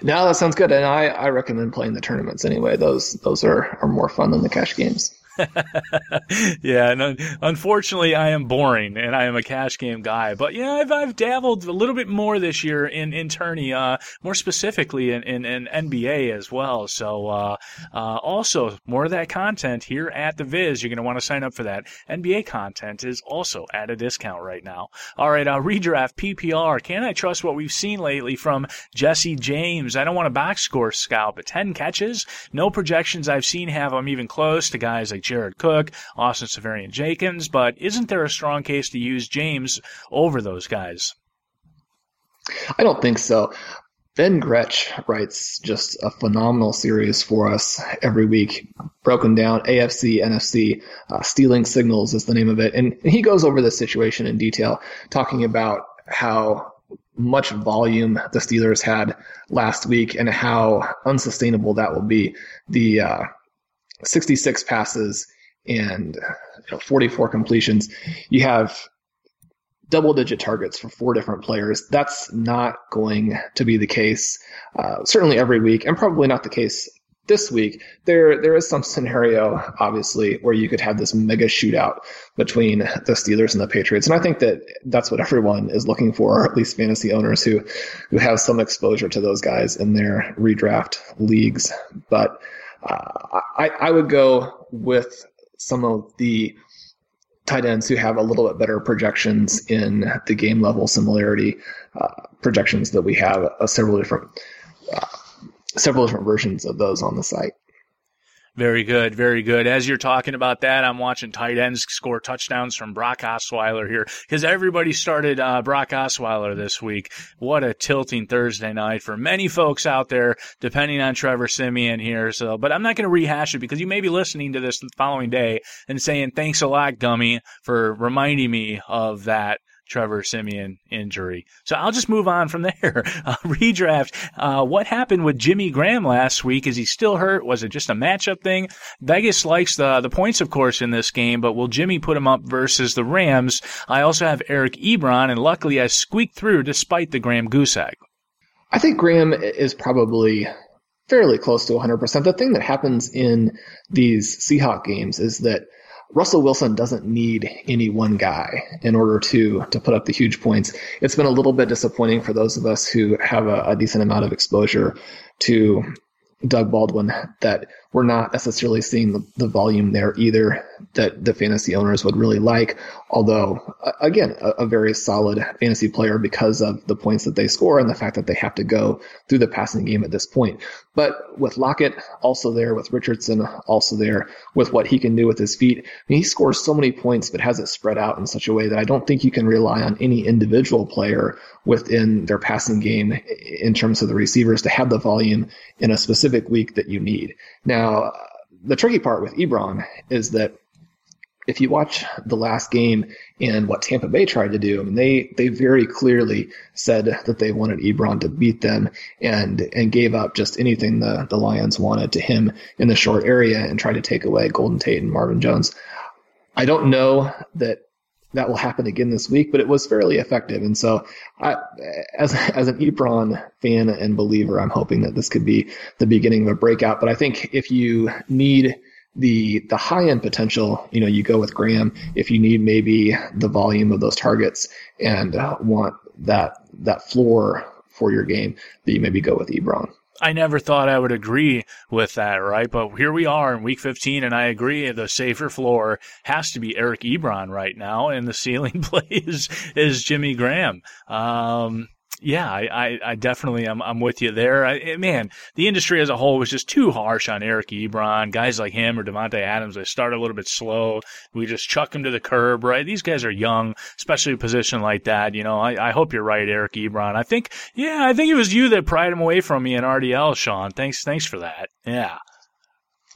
[0.02, 2.76] No, that sounds good, and I, I recommend playing the tournaments anyway.
[2.76, 5.14] Those those are, are more fun than the cash games.
[6.62, 10.34] yeah, and unfortunately, I am boring, and I am a cash game guy.
[10.34, 13.98] But yeah, I've I've dabbled a little bit more this year in in tourney, uh,
[14.22, 16.86] more specifically in, in, in NBA as well.
[16.86, 17.56] So uh,
[17.92, 20.82] uh, also more of that content here at the Viz.
[20.82, 21.84] You're going to want to sign up for that.
[22.08, 24.88] NBA content is also at a discount right now.
[25.16, 26.82] All right, uh, redraft PPR.
[26.82, 29.96] Can I trust what we've seen lately from Jesse James?
[29.96, 32.26] I don't want a box score scout, but ten catches.
[32.52, 36.90] No projections I've seen have him even close to guys like Jared Cook, Austin Seferian
[36.90, 41.14] Jenkins, but isn't there a strong case to use James over those guys?
[42.78, 43.52] I don't think so.
[44.16, 50.82] Ben Gretch writes just a phenomenal series for us every week, broken down AFC, NFC,
[51.10, 52.74] uh, stealing signals is the name of it.
[52.74, 56.74] And he goes over this situation in detail, talking about how
[57.16, 59.16] much volume the Steelers had
[59.48, 62.36] last week and how unsustainable that will be.
[62.68, 63.24] The, uh,
[64.04, 65.26] 66 passes
[65.66, 67.88] and you know, 44 completions.
[68.30, 68.78] You have
[69.88, 71.86] double digit targets for four different players.
[71.90, 74.38] That's not going to be the case,
[74.76, 76.90] uh, certainly every week, and probably not the case
[77.26, 77.82] this week.
[78.04, 82.00] There, there is some scenario, obviously, where you could have this mega shootout
[82.36, 86.12] between the Steelers and the Patriots, and I think that that's what everyone is looking
[86.12, 87.64] for, or at least fantasy owners who,
[88.10, 91.72] who have some exposure to those guys in their redraft leagues.
[92.10, 92.40] But
[92.84, 95.24] uh, I, I would go with
[95.58, 96.56] some of the
[97.46, 101.56] tight ends who have a little bit better projections in the game level similarity
[102.00, 104.28] uh, projections that we have uh, several different
[104.92, 105.06] uh,
[105.76, 107.52] several different versions of those on the site.
[108.56, 109.66] Very good, very good.
[109.66, 114.06] As you're talking about that, I'm watching tight ends score touchdowns from Brock Osweiler here
[114.28, 117.10] because everybody started uh, Brock Osweiler this week.
[117.38, 122.30] What a tilting Thursday night for many folks out there, depending on Trevor Siemian here.
[122.30, 124.78] So, but I'm not going to rehash it because you may be listening to this
[124.78, 130.22] the following day and saying, "Thanks a lot, Gummy, for reminding me of that." Trevor
[130.22, 131.46] Siemian injury.
[131.64, 133.04] So I'll just move on from there.
[133.24, 134.12] Uh, redraft.
[134.36, 136.66] Uh, what happened with Jimmy Graham last week?
[136.66, 137.46] Is he still hurt?
[137.46, 138.68] Was it just a matchup thing?
[139.00, 142.28] Vegas likes the the points, of course, in this game, but will Jimmy put him
[142.28, 143.62] up versus the Rams?
[143.88, 147.96] I also have Eric Ebron, and luckily I squeaked through despite the Graham goose egg.
[148.72, 150.46] I think Graham is probably
[151.08, 152.24] fairly close to 100%.
[152.24, 153.56] The thing that happens in
[153.90, 155.62] these Seahawk games is that
[156.14, 160.40] Russell Wilson doesn't need any one guy in order to to put up the huge
[160.40, 160.72] points.
[161.00, 164.02] It's been a little bit disappointing for those of us who have a, a decent
[164.02, 164.96] amount of exposure
[165.40, 165.82] to
[166.46, 171.76] Doug Baldwin that we're not necessarily seeing the, the volume there either that the fantasy
[171.76, 172.76] owners would really like.
[173.08, 177.78] Although, again, a, a, very solid fantasy player because of the points that they score
[177.78, 180.60] and the fact that they have to go through the passing game at this point.
[180.96, 185.38] But with Lockett also there, with Richardson also there, with what he can do with
[185.38, 188.26] his feet, I mean, he scores so many points but has it spread out in
[188.26, 192.26] such a way that I don't think you can rely on any individual player within
[192.26, 196.48] their passing game in terms of the receivers to have the volume in a specific
[196.48, 197.34] week that you need.
[197.64, 198.12] Now, now,
[198.64, 200.54] the tricky part with Ebron is that
[201.46, 203.04] if you watch the last game
[203.38, 207.38] and what Tampa Bay tried to do, I mean, they they very clearly said that
[207.38, 208.88] they wanted Ebron to beat them
[209.20, 213.24] and and gave up just anything the the Lions wanted to him in the short
[213.24, 215.74] area and tried to take away Golden Tate and Marvin Jones.
[216.56, 217.83] I don't know that
[218.34, 220.62] that will happen again this week, but it was fairly effective.
[220.62, 221.06] And so,
[221.40, 221.56] I,
[222.18, 226.42] as as an Ebron fan and believer, I'm hoping that this could be the beginning
[226.42, 227.00] of a breakout.
[227.00, 228.76] But I think if you need
[229.16, 231.94] the the high end potential, you know, you go with Graham.
[232.14, 234.68] If you need maybe the volume of those targets
[235.00, 239.92] and uh, want that that floor for your game, that you maybe go with Ebron.
[240.20, 242.70] I never thought I would agree with that, right?
[242.70, 246.60] But here we are in week 15, and I agree the safer floor has to
[246.60, 250.82] be Eric Ebron right now, and the ceiling play is, is Jimmy Graham.
[251.08, 251.88] Um,
[252.20, 253.82] yeah, I, I, I, definitely am.
[253.82, 254.64] I'm with you there.
[254.64, 258.30] I, eh, man, the industry as a whole was just too harsh on Eric Ebron.
[258.30, 261.00] Guys like him or Davante Adams, they start a little bit slow.
[261.32, 262.86] We just chuck them to the curb, right?
[262.86, 265.34] These guys are young, especially a position like that.
[265.34, 267.16] You know, I, I hope you're right, Eric Ebron.
[267.16, 269.84] I think, yeah, I think it was you that pried him away from me in
[269.84, 270.70] RDL, Sean.
[270.70, 271.68] Thanks, thanks for that.
[271.84, 272.18] Yeah.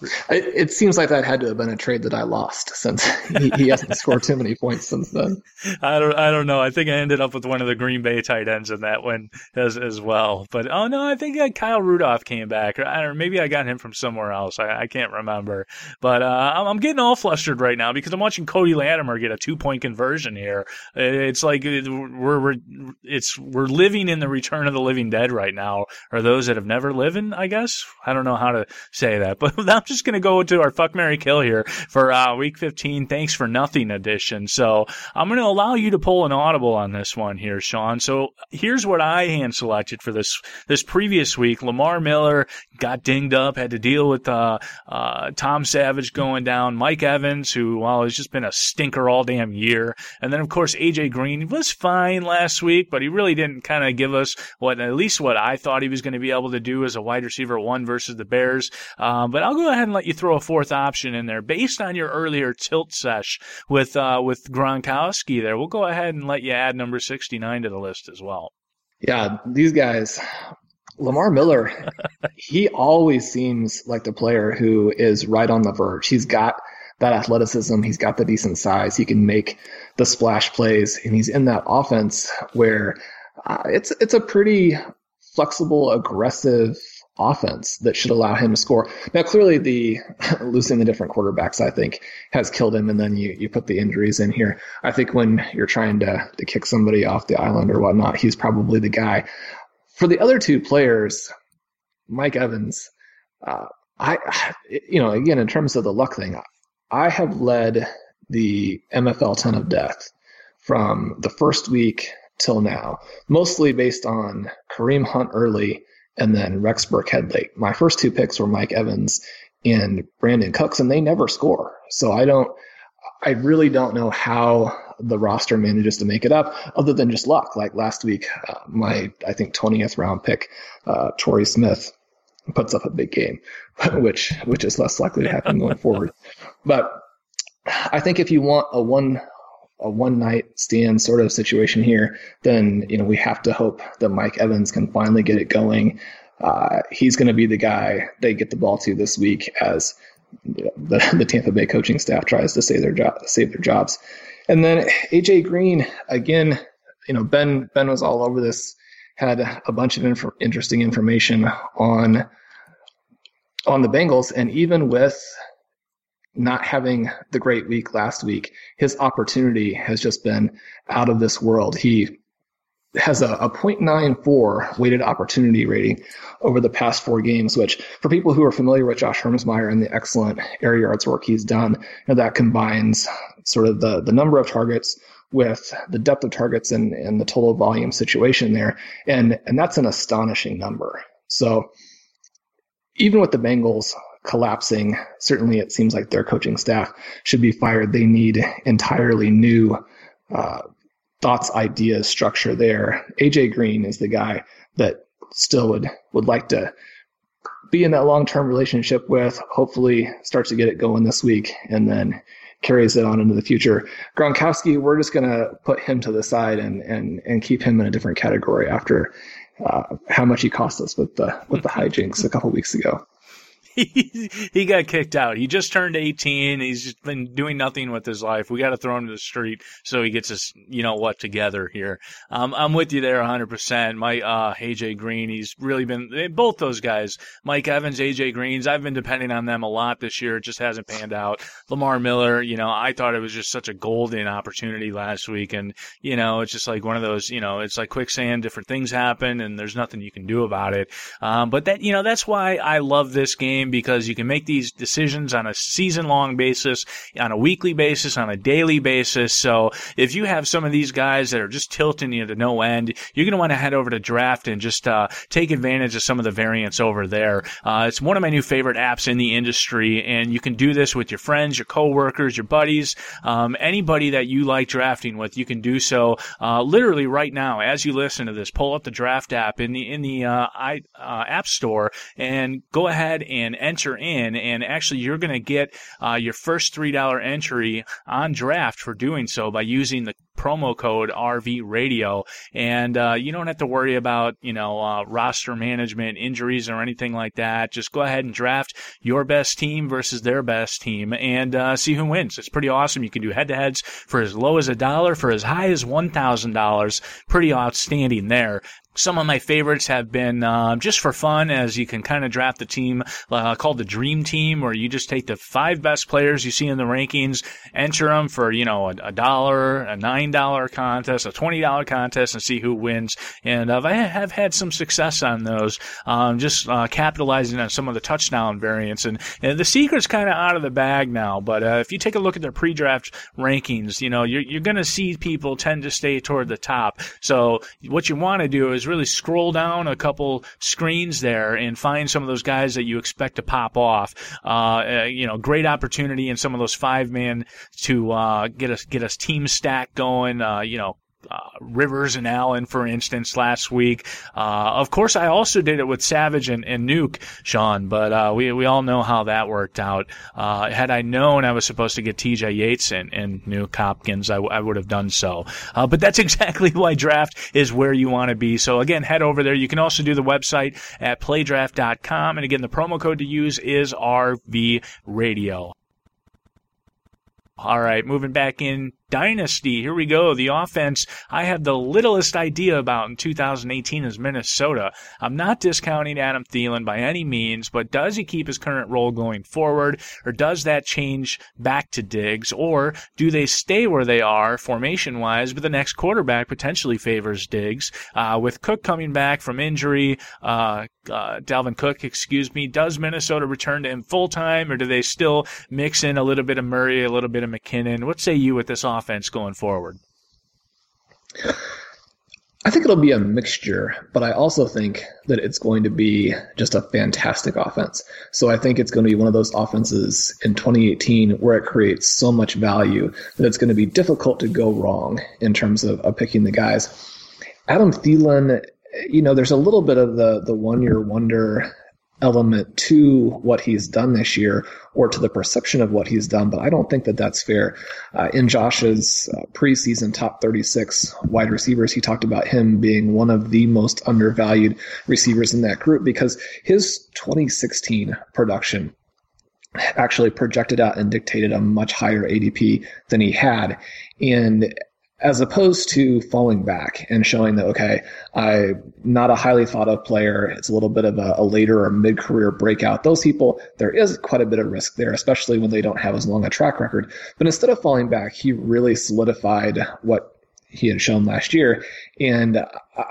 [0.01, 3.05] It, it, seems like that had to have been a trade that I lost since
[3.27, 5.43] he, he hasn't scored too many points since then.
[5.83, 6.61] I don't, I don't know.
[6.61, 9.03] I think I ended up with one of the Green Bay tight ends in that
[9.03, 10.47] one as as well.
[10.53, 13.67] But oh no, I think uh, Kyle Rudolph came back, or, or maybe I got
[13.67, 14.61] him from somewhere else.
[14.61, 15.67] I, I can't remember.
[16.01, 19.37] But uh, I'm, getting all flustered right now because I'm watching Cody Latimer get a
[19.37, 20.69] two point conversion here.
[20.95, 22.55] It's like we're we're
[23.03, 26.55] it's we're living in the Return of the Living Dead right now, or those that
[26.55, 27.09] have never lived.
[27.09, 29.57] I guess I don't know how to say that, but
[29.89, 33.07] just going to go to our fuck Mary kill here for uh, week 15.
[33.07, 34.47] Thanks for nothing edition.
[34.47, 38.01] So I'm going to allow you to pull an audible on this one here, Sean.
[38.01, 41.63] So here's what I hand selected for this this previous week.
[41.63, 42.47] Lamar Miller
[42.79, 47.53] got dinged up, had to deal with uh, uh, Tom Savage going down, Mike Evans,
[47.53, 51.11] who well has just been a stinker all damn year, and then of course AJ
[51.11, 54.95] Green was fine last week, but he really didn't kind of give us what at
[54.95, 57.25] least what I thought he was going to be able to do as a wide
[57.25, 58.71] receiver one versus the Bears.
[58.99, 61.41] Um, but I'll go ahead ahead and let you throw a fourth option in there
[61.41, 63.39] based on your earlier tilt sesh
[63.69, 65.41] with uh, with Gronkowski.
[65.41, 68.21] There, we'll go ahead and let you add number sixty nine to the list as
[68.21, 68.53] well.
[69.01, 70.21] Yeah, these guys.
[71.01, 71.73] Lamar Miller,
[72.35, 76.09] he always seems like the player who is right on the verge.
[76.09, 76.57] He's got
[76.99, 77.83] that athleticism.
[77.83, 78.97] He's got the decent size.
[78.97, 79.59] He can make
[79.97, 82.97] the splash plays, and he's in that offense where
[83.47, 84.77] uh, it's it's a pretty
[85.37, 86.77] flexible, aggressive
[87.19, 88.89] offense that should allow him to score.
[89.13, 89.99] Now, clearly, the
[90.41, 92.01] losing the different quarterbacks, I think,
[92.33, 92.89] has killed him.
[92.89, 94.61] And then you, you put the injuries in here.
[94.83, 98.37] I think when you're trying to, to kick somebody off the island or whatnot, he's
[98.37, 99.25] probably the guy.
[99.97, 101.33] For the other two players,
[102.09, 102.91] Mike Evans,
[103.47, 103.67] uh,
[103.99, 104.19] I,
[104.71, 106.41] you know, again, in terms of the luck thing,
[106.91, 107.87] I have led
[108.31, 110.11] the MFL 10 of death
[110.61, 115.85] from the first week till now, mostly based on Kareem Hunt early
[116.19, 117.57] and then Rex Burkhead late.
[117.57, 119.25] My first two picks were Mike Evans
[119.65, 121.77] and Brandin Cooks, and they never score.
[121.91, 122.51] So I don't,
[123.25, 127.27] I really don't know how the roster manages to make it up other than just
[127.27, 127.57] luck.
[127.57, 130.49] Like last week, uh, my, I think 20th round pick,
[130.87, 131.93] uh, Torrey Smith
[132.55, 133.41] puts up a big game,
[133.95, 136.13] which, which is less likely to happen going forward.
[136.65, 136.91] But
[137.67, 139.21] I think if you want a one,
[139.81, 143.81] a one night stand sort of situation here, then you know we have to hope
[144.01, 146.01] that Mike Evans can finally get it going.
[146.41, 149.95] Uh, he's going to be the guy they get the ball to this week as
[150.45, 153.61] you know, the, the Tampa Bay coaching staff tries to save their job, save their
[153.61, 153.99] jobs.
[154.49, 156.59] And then AJ Green again.
[157.07, 158.77] You know, Ben Ben was all over this.
[159.17, 162.29] Had a bunch of inf- interesting information on
[163.67, 165.21] on the Bengals, and even with
[166.35, 171.43] not having the great week last week, his opportunity has just been out of this
[171.43, 171.77] world.
[171.77, 172.19] He
[172.97, 176.03] has a, a 0.94 weighted opportunity rating
[176.41, 179.83] over the past four games, which for people who are familiar with Josh Hermsmeyer and
[179.83, 183.07] the excellent air yards work he's done, you know, that combines
[183.45, 184.99] sort of the, the number of targets
[185.33, 188.79] with the depth of targets and, and the total volume situation there.
[189.07, 191.03] And, and that's an astonishing number.
[191.29, 191.71] So
[192.97, 193.93] even with the Bengals
[194.25, 196.93] collapsing, certainly it seems like their coaching staff
[197.25, 197.93] should be fired.
[197.93, 199.79] They need entirely new
[200.35, 200.63] uh,
[201.21, 203.07] thoughts, ideas, structure there.
[203.21, 204.45] AJ Green is the guy
[204.77, 206.73] that still would would like to
[207.71, 209.41] be in that long term relationship with.
[209.51, 212.21] Hopefully, starts to get it going this week, and then
[212.63, 213.89] carries it on into the future.
[214.17, 217.81] Gronkowski, we're just going to put him to the side and and and keep him
[217.81, 219.13] in a different category after
[219.65, 223.05] uh, how much he cost us with the with the hijinks a couple weeks ago.
[224.53, 225.37] he, got kicked out.
[225.37, 226.61] He just turned 18.
[226.61, 228.51] He's just been doing nothing with his life.
[228.51, 231.19] We got to throw him to the street so he gets his, you know what,
[231.21, 232.01] together here.
[232.31, 233.97] Um, I'm with you there 100%.
[233.97, 238.83] My, uh, AJ Green, he's really been, both those guys, Mike Evans, AJ Greens, I've
[238.83, 240.39] been depending on them a lot this year.
[240.39, 241.41] It just hasn't panned out.
[241.71, 245.53] Lamar Miller, you know, I thought it was just such a golden opportunity last week.
[245.53, 248.67] And, you know, it's just like one of those, you know, it's like quicksand, different
[248.67, 250.91] things happen and there's nothing you can do about it.
[251.21, 254.27] Um, but that, you know, that's why I love this game game because you can
[254.27, 256.85] make these decisions on a season long basis,
[257.19, 259.33] on a weekly basis, on a daily basis.
[259.33, 262.63] So if you have some of these guys that are just tilting you to no
[262.63, 265.95] end, you're going to want to head over to draft and just uh, take advantage
[265.95, 267.45] of some of the variants over there.
[267.65, 270.73] Uh, it's one of my new favorite apps in the industry, and you can do
[270.73, 275.37] this with your friends, your coworkers, your buddies, um, anybody that you like drafting with.
[275.37, 278.51] You can do so uh, literally right now as you listen to this.
[278.51, 282.63] Pull up the draft app in the in the uh, i uh, app store and
[282.73, 286.93] go ahead and enter in, and actually you're going to get uh, your first three
[286.93, 292.97] dollar entry on draft for doing so by using the promo code RV Radio, and
[292.97, 297.13] uh, you don't have to worry about you know uh, roster management, injuries, or anything
[297.13, 297.73] like that.
[297.73, 301.95] Just go ahead and draft your best team versus their best team, and uh, see
[301.95, 302.39] who wins.
[302.39, 303.03] It's pretty awesome.
[303.03, 305.71] You can do head to heads for as low as a dollar, for as high
[305.71, 307.03] as one thousand dollars.
[307.29, 308.63] Pretty outstanding there.
[308.99, 312.33] Some of my favorites have been uh, just for fun, as you can kind of
[312.33, 316.09] draft the team uh, called the Dream Team, where you just take the five best
[316.09, 319.97] players you see in the rankings, enter them for you know a, a dollar, a
[319.97, 323.17] nine dollar contest, a twenty dollar contest, and see who wins.
[323.45, 327.87] And uh, I have had some success on those, um, just uh, capitalizing on some
[327.87, 329.05] of the touchdown variants.
[329.05, 331.99] And, and the secret's kind of out of the bag now, but uh, if you
[331.99, 335.55] take a look at their pre-draft rankings, you know you're you're going to see people
[335.55, 337.01] tend to stay toward the top.
[337.21, 341.79] So what you want to do is really scroll down a couple screens there and
[341.79, 344.15] find some of those guys that you expect to pop off.
[344.45, 348.71] Uh, uh, you know, great opportunity in some of those five man to uh, get
[348.71, 350.41] us get us team stack going.
[350.41, 350.97] Uh, you know,
[351.31, 354.07] uh, Rivers and Allen, for instance, last week.
[354.37, 358.33] Uh, of course, I also did it with Savage and, and Nuke, Sean, but uh,
[358.35, 360.07] we we all know how that worked out.
[360.35, 364.31] Uh, had I known I was supposed to get TJ Yates and, and Nuke Hopkins,
[364.31, 365.47] I, w- I would have done so.
[365.75, 368.57] Uh, but that's exactly why draft is where you want to be.
[368.57, 369.55] So again, head over there.
[369.55, 372.39] You can also do the website at playdraft.com.
[372.39, 375.73] And again, the promo code to use is RV Radio.
[377.57, 379.81] All right, moving back in dynasty.
[379.81, 380.35] Here we go.
[380.35, 384.93] The offense I have the littlest idea about in 2018 is Minnesota.
[385.21, 389.11] I'm not discounting Adam Thielen by any means, but does he keep his current role
[389.11, 394.21] going forward, or does that change back to Diggs, or do they stay where they
[394.21, 397.91] are formation wise, but the next quarterback potentially favors Diggs?
[398.15, 403.47] Uh, with Cook coming back from injury, uh, uh, Dalvin Cook, excuse me, does Minnesota
[403.47, 406.65] return to him full time, or do they still mix in a little bit of
[406.67, 408.05] Murray, a little bit of McKinnon?
[408.05, 408.98] What say you with this offense?
[408.99, 409.99] Offense going forward?
[412.65, 416.35] I think it'll be a mixture, but I also think that it's going to be
[416.57, 418.03] just a fantastic offense.
[418.33, 421.65] So I think it's going to be one of those offenses in 2018 where it
[421.65, 425.85] creates so much value that it's going to be difficult to go wrong in terms
[425.85, 426.89] of, of picking the guys.
[427.69, 428.63] Adam Thielen,
[429.09, 431.75] you know, there's a little bit of the the one year wonder
[432.21, 436.51] element to what he's done this year or to the perception of what he's done,
[436.51, 437.77] but I don't think that that's fair.
[438.15, 443.31] Uh, in Josh's uh, preseason top 36 wide receivers, he talked about him being one
[443.31, 448.93] of the most undervalued receivers in that group because his 2016 production
[449.75, 453.79] actually projected out and dictated a much higher ADP than he had.
[454.21, 454.75] And
[455.21, 458.03] as opposed to falling back and showing that, okay,
[458.35, 460.47] I'm not a highly thought of player.
[460.47, 463.03] It's a little bit of a, a later or mid career breakout.
[463.03, 466.15] Those people, there is quite a bit of risk there, especially when they don't have
[466.15, 467.13] as long a track record.
[467.37, 470.37] But instead of falling back, he really solidified what
[470.71, 471.83] he had shown last year.
[472.21, 472.63] And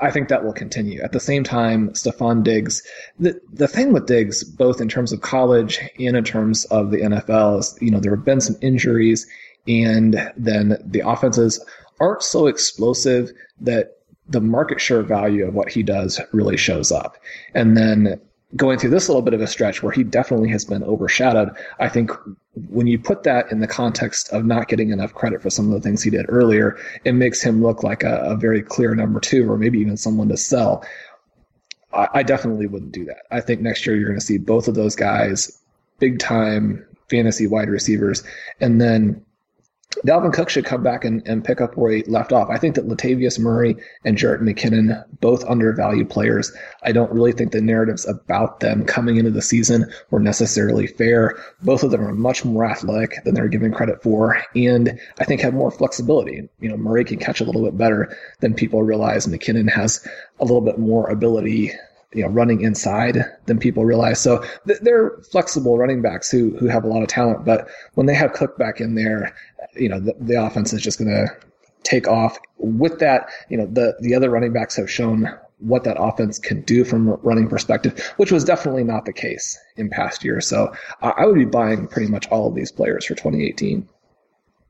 [0.01, 1.01] I think that will continue.
[1.01, 2.83] At the same time, Stefon Diggs,
[3.19, 7.01] the, the thing with Diggs, both in terms of college and in terms of the
[7.01, 9.27] NFL is, you know, there have been some injuries
[9.67, 11.63] and then the offenses
[11.99, 13.31] aren't so explosive
[13.61, 13.97] that
[14.29, 17.17] the market share value of what he does really shows up.
[17.53, 18.19] And then
[18.55, 21.89] going through this little bit of a stretch where he definitely has been overshadowed, I
[21.89, 22.11] think
[22.69, 25.71] when you put that in the context of not getting enough credit for some of
[25.71, 29.19] the things he did earlier, it makes him look like a, a very clear number
[29.19, 30.85] two or maybe even someone to sell.
[31.93, 33.23] I, I definitely wouldn't do that.
[33.31, 35.61] I think next year you're going to see both of those guys
[35.99, 38.23] big time fantasy wide receivers.
[38.59, 39.25] And then
[40.05, 42.49] Dalvin Cook should come back and, and pick up where he left off.
[42.49, 46.51] I think that Latavius Murray and Jerick McKinnon, both undervalued players.
[46.83, 51.35] I don't really think the narratives about them coming into the season were necessarily fair.
[51.61, 55.41] Both of them are much more athletic than they're given credit for, and I think
[55.41, 56.47] have more flexibility.
[56.59, 59.25] You know, Murray can catch a little bit better than people realize.
[59.25, 60.05] McKinnon has
[60.39, 61.71] a little bit more ability
[62.13, 64.19] you know running inside than people realize.
[64.19, 68.07] So th- they're flexible running backs who who have a lot of talent, but when
[68.07, 69.35] they have Cook back in there,
[69.75, 71.27] you know the, the offense is just going to
[71.83, 72.37] take off.
[72.57, 75.29] With that, you know the the other running backs have shown
[75.59, 79.57] what that offense can do from a running perspective, which was definitely not the case
[79.75, 80.47] in past years.
[80.47, 83.87] So uh, I would be buying pretty much all of these players for 2018.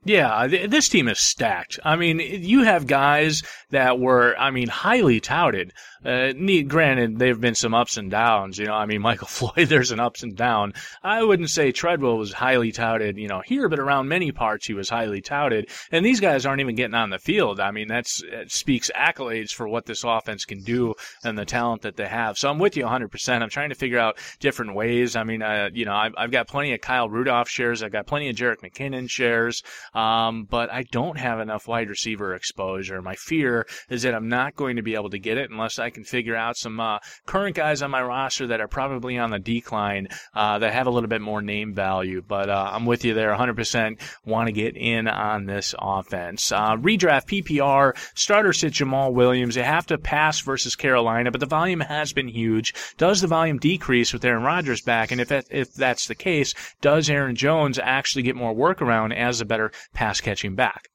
[0.07, 1.79] Yeah, this team is stacked.
[1.83, 5.73] I mean, you have guys that were, I mean, highly touted.
[6.05, 6.31] Uh,
[6.67, 8.57] granted, there have been some ups and downs.
[8.57, 10.73] You know, I mean, Michael Floyd, there's an ups and down.
[11.03, 14.73] I wouldn't say Treadwell was highly touted, you know, here, but around many parts he
[14.73, 15.69] was highly touted.
[15.91, 17.59] And these guys aren't even getting on the field.
[17.59, 20.93] I mean, that's it speaks accolades for what this offense can do
[21.23, 22.37] and the talent that they have.
[22.37, 23.41] So I'm with you 100%.
[23.41, 25.15] I'm trying to figure out different ways.
[25.15, 27.83] I mean, uh, you know, I've, I've got plenty of Kyle Rudolph shares.
[27.83, 29.63] I've got plenty of Jerick McKinnon shares.
[29.93, 33.01] Um, but I don't have enough wide receiver exposure.
[33.01, 35.86] My fear is that I'm not going to be able to get it unless I
[35.89, 39.39] can figure out some uh, current guys on my roster that are probably on the
[39.39, 42.23] decline uh, that have a little bit more name value.
[42.25, 43.99] But uh, I'm with you there 100%.
[44.25, 46.51] Want to get in on this offense.
[46.51, 49.55] Uh, redraft PPR starter sit Jamaal Williams.
[49.55, 52.73] They have to pass versus Carolina, but the volume has been huge.
[52.97, 55.11] Does the volume decrease with Aaron Rodgers back?
[55.11, 59.13] And if that, if that's the case, does Aaron Jones actually get more work around
[59.13, 60.89] as a better pass catching back?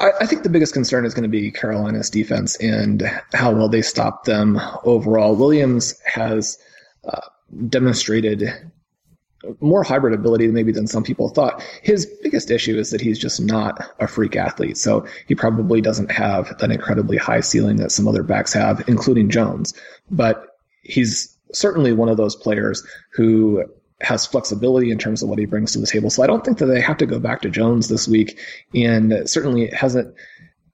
[0.00, 3.68] I, I think the biggest concern is going to be Carolina's defense and how well
[3.68, 5.36] they stop them overall.
[5.36, 6.58] Williams has
[7.04, 7.20] uh,
[7.68, 8.50] demonstrated
[9.60, 11.62] more hybrid ability maybe than some people thought.
[11.82, 14.76] His biggest issue is that he's just not a freak athlete.
[14.76, 19.30] So he probably doesn't have an incredibly high ceiling that some other backs have, including
[19.30, 19.72] Jones.
[20.10, 23.64] But he's certainly one of those players who
[24.00, 26.10] has flexibility in terms of what he brings to the table.
[26.10, 28.38] So I don't think that they have to go back to Jones this week.
[28.74, 30.14] And certainly it hasn't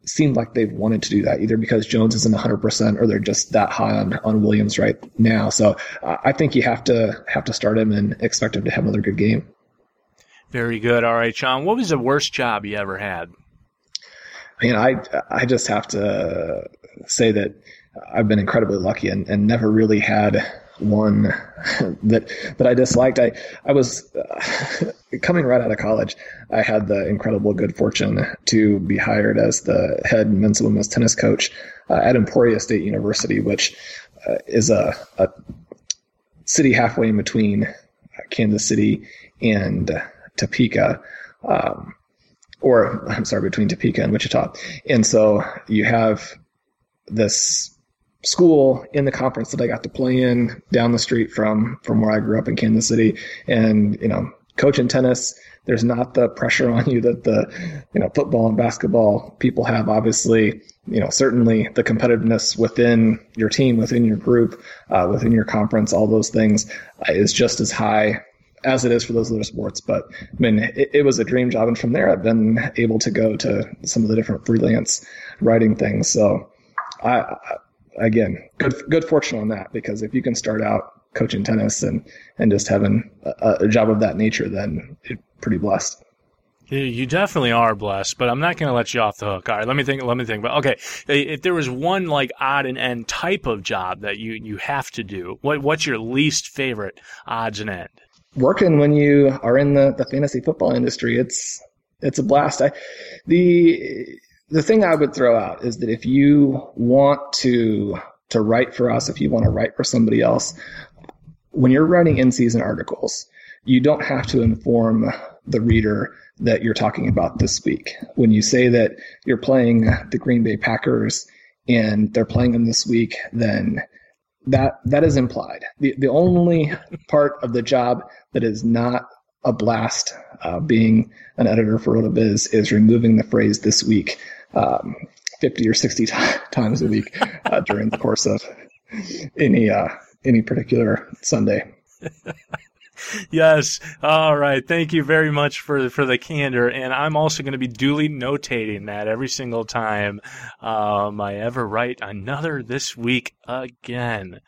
[0.04, 3.52] seemed like they've wanted to do that either because Jones isn't 100% or they're just
[3.52, 5.50] that high on, on Williams right now.
[5.50, 8.70] So uh, I think you have to have to start him and expect him to
[8.70, 9.48] have another good game.
[10.52, 11.02] Very good.
[11.02, 13.32] All right, Sean, what was the worst job you ever had?
[14.60, 14.94] I mean, I,
[15.28, 16.68] I just have to
[17.06, 17.54] say that
[18.14, 20.36] I've been incredibly lucky and, and never really had
[20.78, 21.22] one
[22.02, 23.18] that that I disliked.
[23.18, 23.32] I
[23.64, 26.16] I was uh, coming right out of college.
[26.50, 30.88] I had the incredible good fortune to be hired as the head men's and women's
[30.88, 31.50] tennis coach
[31.90, 33.76] uh, at Emporia State University, which
[34.28, 35.28] uh, is a, a
[36.44, 37.72] city halfway in between
[38.30, 39.06] Kansas City
[39.40, 39.90] and
[40.36, 41.00] Topeka.
[41.44, 41.94] Um,
[42.60, 44.52] or I'm sorry, between Topeka and Wichita.
[44.88, 46.34] And so you have
[47.06, 47.75] this
[48.26, 52.00] school in the conference that I got to play in down the street from from
[52.00, 53.16] where I grew up in Kansas City,
[53.46, 55.38] and you know, coaching tennis.
[55.64, 57.50] There's not the pressure on you that the
[57.94, 59.88] you know football and basketball people have.
[59.88, 64.60] Obviously, you know certainly the competitiveness within your team, within your group,
[64.90, 66.70] uh, within your conference, all those things
[67.08, 68.20] uh, is just as high
[68.64, 69.80] as it is for those other sports.
[69.80, 72.98] But I mean, it, it, was a dream job, and from there, I've been able
[73.00, 75.04] to go to some of the different freelance
[75.40, 76.08] writing things.
[76.08, 76.48] So
[77.02, 77.36] I,
[77.98, 82.04] again, good good fortune on that because if you can start out coaching tennis and
[82.38, 86.02] and just having a, a job of that nature, then you're pretty blessed.
[86.68, 89.48] You definitely are blessed, but I'm not going to let you off the hook.
[89.48, 90.02] All right, let me think.
[90.02, 90.42] Let me think.
[90.42, 90.76] But okay,
[91.06, 94.90] if there was one like odd and end type of job that you you have
[94.92, 97.88] to do, what what's your least favorite odds and end?
[98.34, 101.62] Working when you are in the, the fantasy football industry, it's
[102.00, 102.60] it's a blast.
[102.60, 102.72] I,
[103.26, 104.18] the
[104.48, 108.90] the thing I would throw out is that if you want to to write for
[108.90, 110.54] us, if you want to write for somebody else,
[111.50, 113.26] when you're writing in season articles,
[113.64, 115.12] you don't have to inform
[115.46, 117.94] the reader that you're talking about this week.
[118.16, 121.26] When you say that you're playing the Green Bay Packers
[121.68, 123.80] and they're playing them this week, then
[124.46, 125.64] that that is implied.
[125.80, 126.72] The the only
[127.08, 129.08] part of the job that is not
[129.44, 134.18] a blast uh, being an editor for RotoViz is removing the phrase this week
[134.56, 134.96] um,
[135.40, 136.12] 50 or 60 t-
[136.50, 138.42] times a week uh, during the course of
[139.38, 139.88] any uh,
[140.24, 141.74] any particular Sunday.
[143.30, 143.80] yes.
[144.02, 144.66] All right.
[144.66, 148.08] Thank you very much for for the candor, and I'm also going to be duly
[148.08, 150.20] notating that every single time
[150.60, 154.40] um, I ever write another this week again.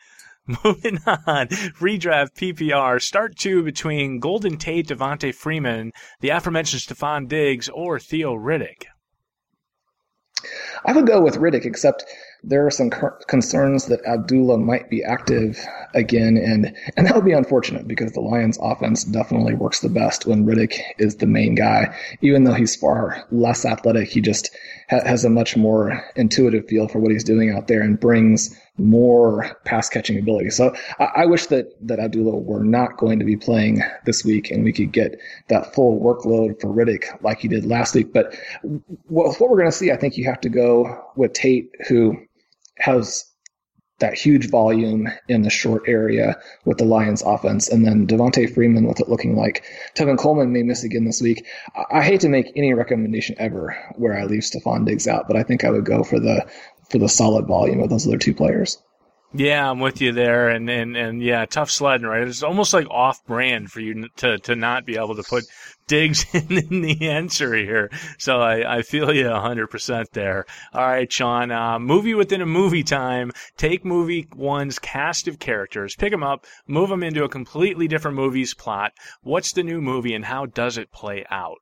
[0.63, 1.47] Moving on,
[1.77, 5.91] redraft PPR start two between Golden Tate, Devonta Freeman,
[6.21, 8.85] the aforementioned Stefon Diggs, or Theo Riddick.
[10.85, 12.05] I would go with Riddick, except
[12.43, 12.89] there are some
[13.27, 15.59] concerns that Abdullah might be active
[15.93, 20.25] again, and and that would be unfortunate because the Lions' offense definitely works the best
[20.25, 21.93] when Riddick is the main guy.
[22.21, 24.55] Even though he's far less athletic, he just
[24.89, 28.57] ha- has a much more intuitive feel for what he's doing out there and brings
[28.79, 30.49] more pass catching ability.
[30.49, 34.51] So I, I wish that that Abdullah were not going to be playing this week,
[34.51, 35.19] and we could get
[35.49, 38.13] that full workload for Riddick like he did last week.
[38.13, 38.35] But
[39.07, 42.17] what, what we're going to see, I think you have to go with Tate, who
[42.77, 43.25] has
[43.99, 47.67] that huge volume in the short area with the Lions offense.
[47.67, 49.65] And then Devonta Freeman with it looking like
[49.95, 51.45] Tevin Coleman may miss again this week.
[51.75, 55.37] I, I hate to make any recommendation ever where I leave Stefon Diggs out, but
[55.37, 56.45] I think I would go for the
[56.89, 58.77] for the solid volume of those other two players.
[59.31, 62.27] Yeah, I'm with you there, and, and, and yeah, tough sledding, right?
[62.27, 65.43] It's almost like off brand for you to to not be able to put
[65.85, 67.91] Diggs in, in the answer here.
[68.17, 70.45] So I, I feel you 100% there.
[70.73, 73.31] All right, Sean, uh, movie within a movie time.
[73.55, 78.17] Take movie one's cast of characters, pick them up, move them into a completely different
[78.17, 78.93] movie's plot.
[79.21, 81.57] What's the new movie, and how does it play out?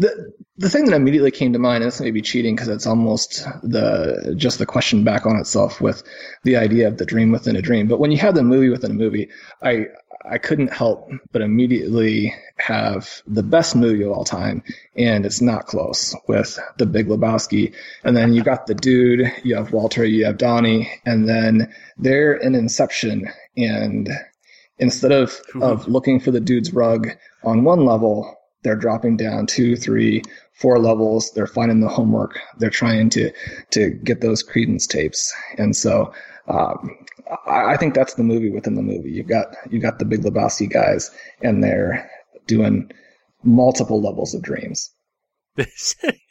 [0.00, 2.86] The the thing that immediately came to mind, and this may be cheating because it's
[2.86, 6.02] almost the just the question back on itself with
[6.42, 7.86] the idea of the dream within a dream.
[7.86, 9.28] But when you have the movie within a movie,
[9.62, 9.86] I
[10.24, 14.62] I couldn't help but immediately have the best movie of all time,
[14.96, 17.74] and it's not close with The Big Lebowski.
[18.04, 22.34] And then you got the dude, you have Walter, you have Donnie, and then they're
[22.34, 24.08] in Inception, and
[24.78, 27.10] instead of of looking for the dude's rug
[27.44, 31.32] on one level, they're dropping down two, three, four levels.
[31.32, 32.38] They're finding the homework.
[32.58, 33.32] They're trying to
[33.70, 35.32] to get those Creedence tapes.
[35.58, 36.12] And so
[36.48, 36.96] um,
[37.46, 39.10] I, I, think that's the movie within the movie.
[39.10, 41.10] You've got you got the Big Lebowski guys,
[41.42, 42.10] and they're
[42.46, 42.90] doing
[43.42, 44.90] multiple levels of dreams.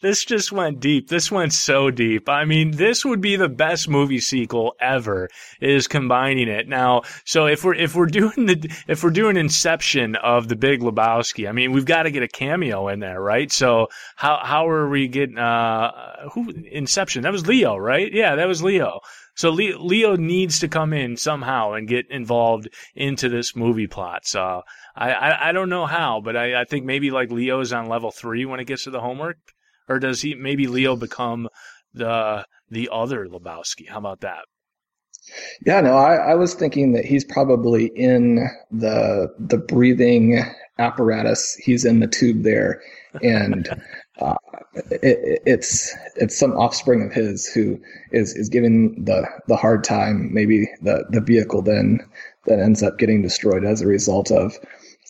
[0.00, 1.08] this just went deep.
[1.08, 2.28] This went so deep.
[2.28, 5.28] I mean, this would be the best movie sequel ever
[5.60, 6.68] is combining it.
[6.68, 10.80] Now, so if we're if we're doing the if we're doing Inception of the Big
[10.80, 13.50] Lebowski, I mean, we've got to get a cameo in there, right?
[13.50, 17.22] So how how are we getting uh who Inception?
[17.22, 18.12] That was Leo, right?
[18.12, 19.00] Yeah, that was Leo.
[19.34, 24.26] So Leo needs to come in somehow and get involved into this movie plot.
[24.26, 24.62] So
[24.94, 28.10] I, I, I don't know how, but I, I think maybe like Leo's on level
[28.10, 29.38] three when it gets to the homework
[29.90, 31.48] or does he maybe Leo become
[31.92, 33.88] the the other Lebowski?
[33.88, 34.44] How about that?
[35.66, 40.42] Yeah, no, I, I was thinking that he's probably in the the breathing
[40.78, 41.56] apparatus.
[41.56, 42.80] He's in the tube there,
[43.22, 43.68] and
[44.20, 44.36] uh,
[44.90, 47.78] it, it's it's some offspring of his who
[48.12, 50.32] is is giving the the hard time.
[50.32, 52.00] Maybe the the vehicle then
[52.46, 54.56] that ends up getting destroyed as a result of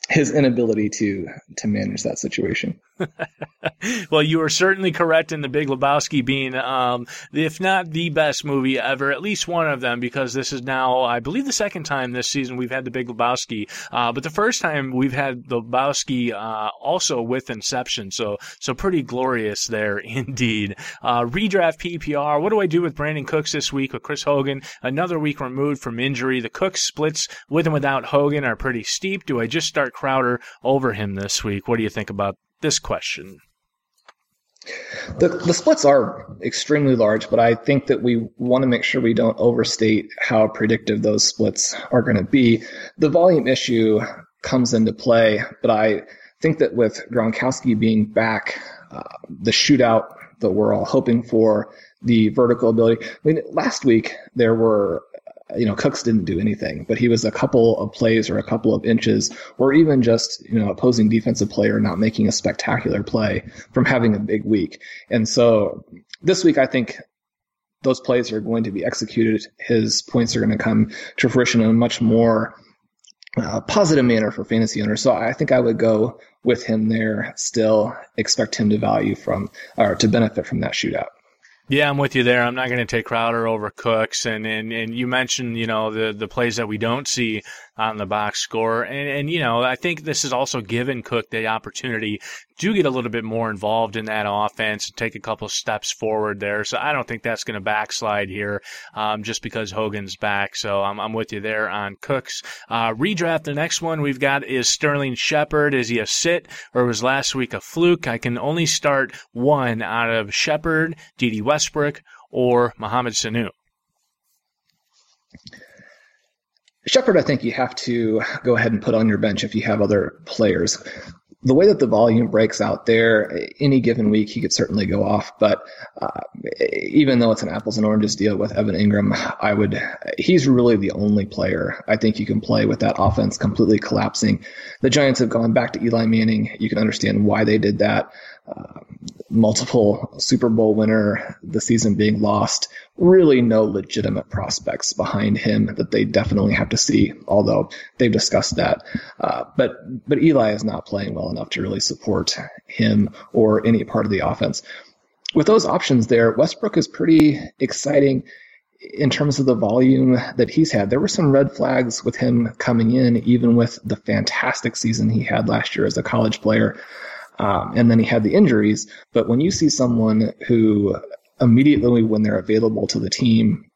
[0.09, 1.29] his inability to
[1.59, 2.81] to manage that situation.
[4.11, 8.45] well, you are certainly correct in the Big Lebowski being, um, if not the best
[8.45, 11.85] movie ever, at least one of them, because this is now, I believe, the second
[11.85, 13.71] time this season we've had the Big Lebowski.
[13.91, 18.75] Uh, but the first time we've had the Lebowski uh, also with Inception, so so
[18.75, 20.77] pretty glorious there indeed.
[21.03, 22.41] Uh, redraft PPR.
[22.41, 24.63] What do I do with Brandin Cooks this week with Chris Hogan?
[24.83, 26.41] Another week removed from injury.
[26.41, 29.27] The Cooks splits with and without Hogan are pretty steep.
[29.27, 31.69] Do I just start Crowder over him this week?
[31.69, 33.39] What do you think about this question?
[35.19, 39.01] The, the splits are extremely large, but I think that we want to make sure
[39.01, 42.63] we don't overstate how predictive those splits are going to be.
[42.99, 44.01] The volume issue
[44.43, 45.43] comes into play.
[45.63, 46.03] But I
[46.41, 52.31] think that with Gronkowski being back, uh, the shootout that we're all hoping for, the
[52.31, 53.05] vertical ability.
[53.05, 55.03] I mean, last week there were
[55.57, 58.43] you know, Cooks didn't do anything, but he was a couple of plays or a
[58.43, 63.03] couple of inches, or even just, you know, opposing defensive player not making a spectacular
[63.03, 64.81] play from having a big week.
[65.11, 65.85] And so
[66.23, 67.01] this week, I think
[67.83, 69.47] those plays are going to be executed.
[69.59, 72.55] His points are going to come to fruition in a much more
[73.37, 75.01] uh, positive manner for fantasy owners.
[75.01, 77.33] So I think I would go with him there.
[77.37, 81.09] Still expect him to value from or to benefit from that shootout.
[81.71, 82.43] Yeah, I'm with you there.
[82.43, 85.93] I'm not going to take Crowder over Cooks, and, and and you mentioned you know
[85.93, 87.43] the the plays that we don't see
[87.81, 91.31] on the box score, and and you know I think this has also given Cook
[91.31, 92.21] the opportunity
[92.59, 95.91] to get a little bit more involved in that offense and take a couple steps
[95.91, 96.63] forward there.
[96.63, 98.63] So I don't think that's going to backslide here,
[98.95, 100.57] um, just because Hogan's back.
[100.57, 102.43] So I'm I'm with you there on Cooks.
[102.69, 103.45] Uh, redraft.
[103.45, 105.73] The next one we've got is Sterling Shepard.
[105.73, 108.07] Is he a sit or was last week a fluke?
[108.07, 111.71] I can only start one out of Shepard, West.
[111.71, 113.51] Westbrook or Mohamed Sanu?
[116.87, 119.63] Shepard, I think you have to go ahead and put on your bench if you
[119.63, 120.83] have other players.
[121.43, 125.03] The way that the volume breaks out there, any given week he could certainly go
[125.05, 125.39] off.
[125.39, 125.63] But
[126.01, 126.21] uh,
[126.61, 129.81] even though it's an apples and oranges deal with Evan Engram, I would
[130.19, 134.45] he's really the only player I think you can play with that offense completely collapsing.
[134.83, 136.57] The Giants have gone back to Eli Manning.
[136.59, 138.13] You can understand why they did that
[138.47, 138.81] uh,
[139.31, 145.91] multiple Super Bowl winner, the season being lost, really no legitimate prospects behind him that
[145.91, 148.85] they definitely have to see, although they've discussed that.
[149.21, 149.77] Uh, but,
[150.09, 154.11] but Eli is not playing well enough to really support him or any part of
[154.11, 154.63] the offense.
[155.35, 158.25] With those options there, Westbrook is pretty exciting
[158.81, 160.91] in terms of the volume that he's had.
[160.91, 165.23] There were some red flags with him coming in, even with the fantastic season he
[165.23, 166.81] had last year as a college player.
[167.41, 168.87] Um, and then he had the injuries.
[169.15, 170.95] But when you see someone who
[171.41, 173.71] immediately when they're available to the team,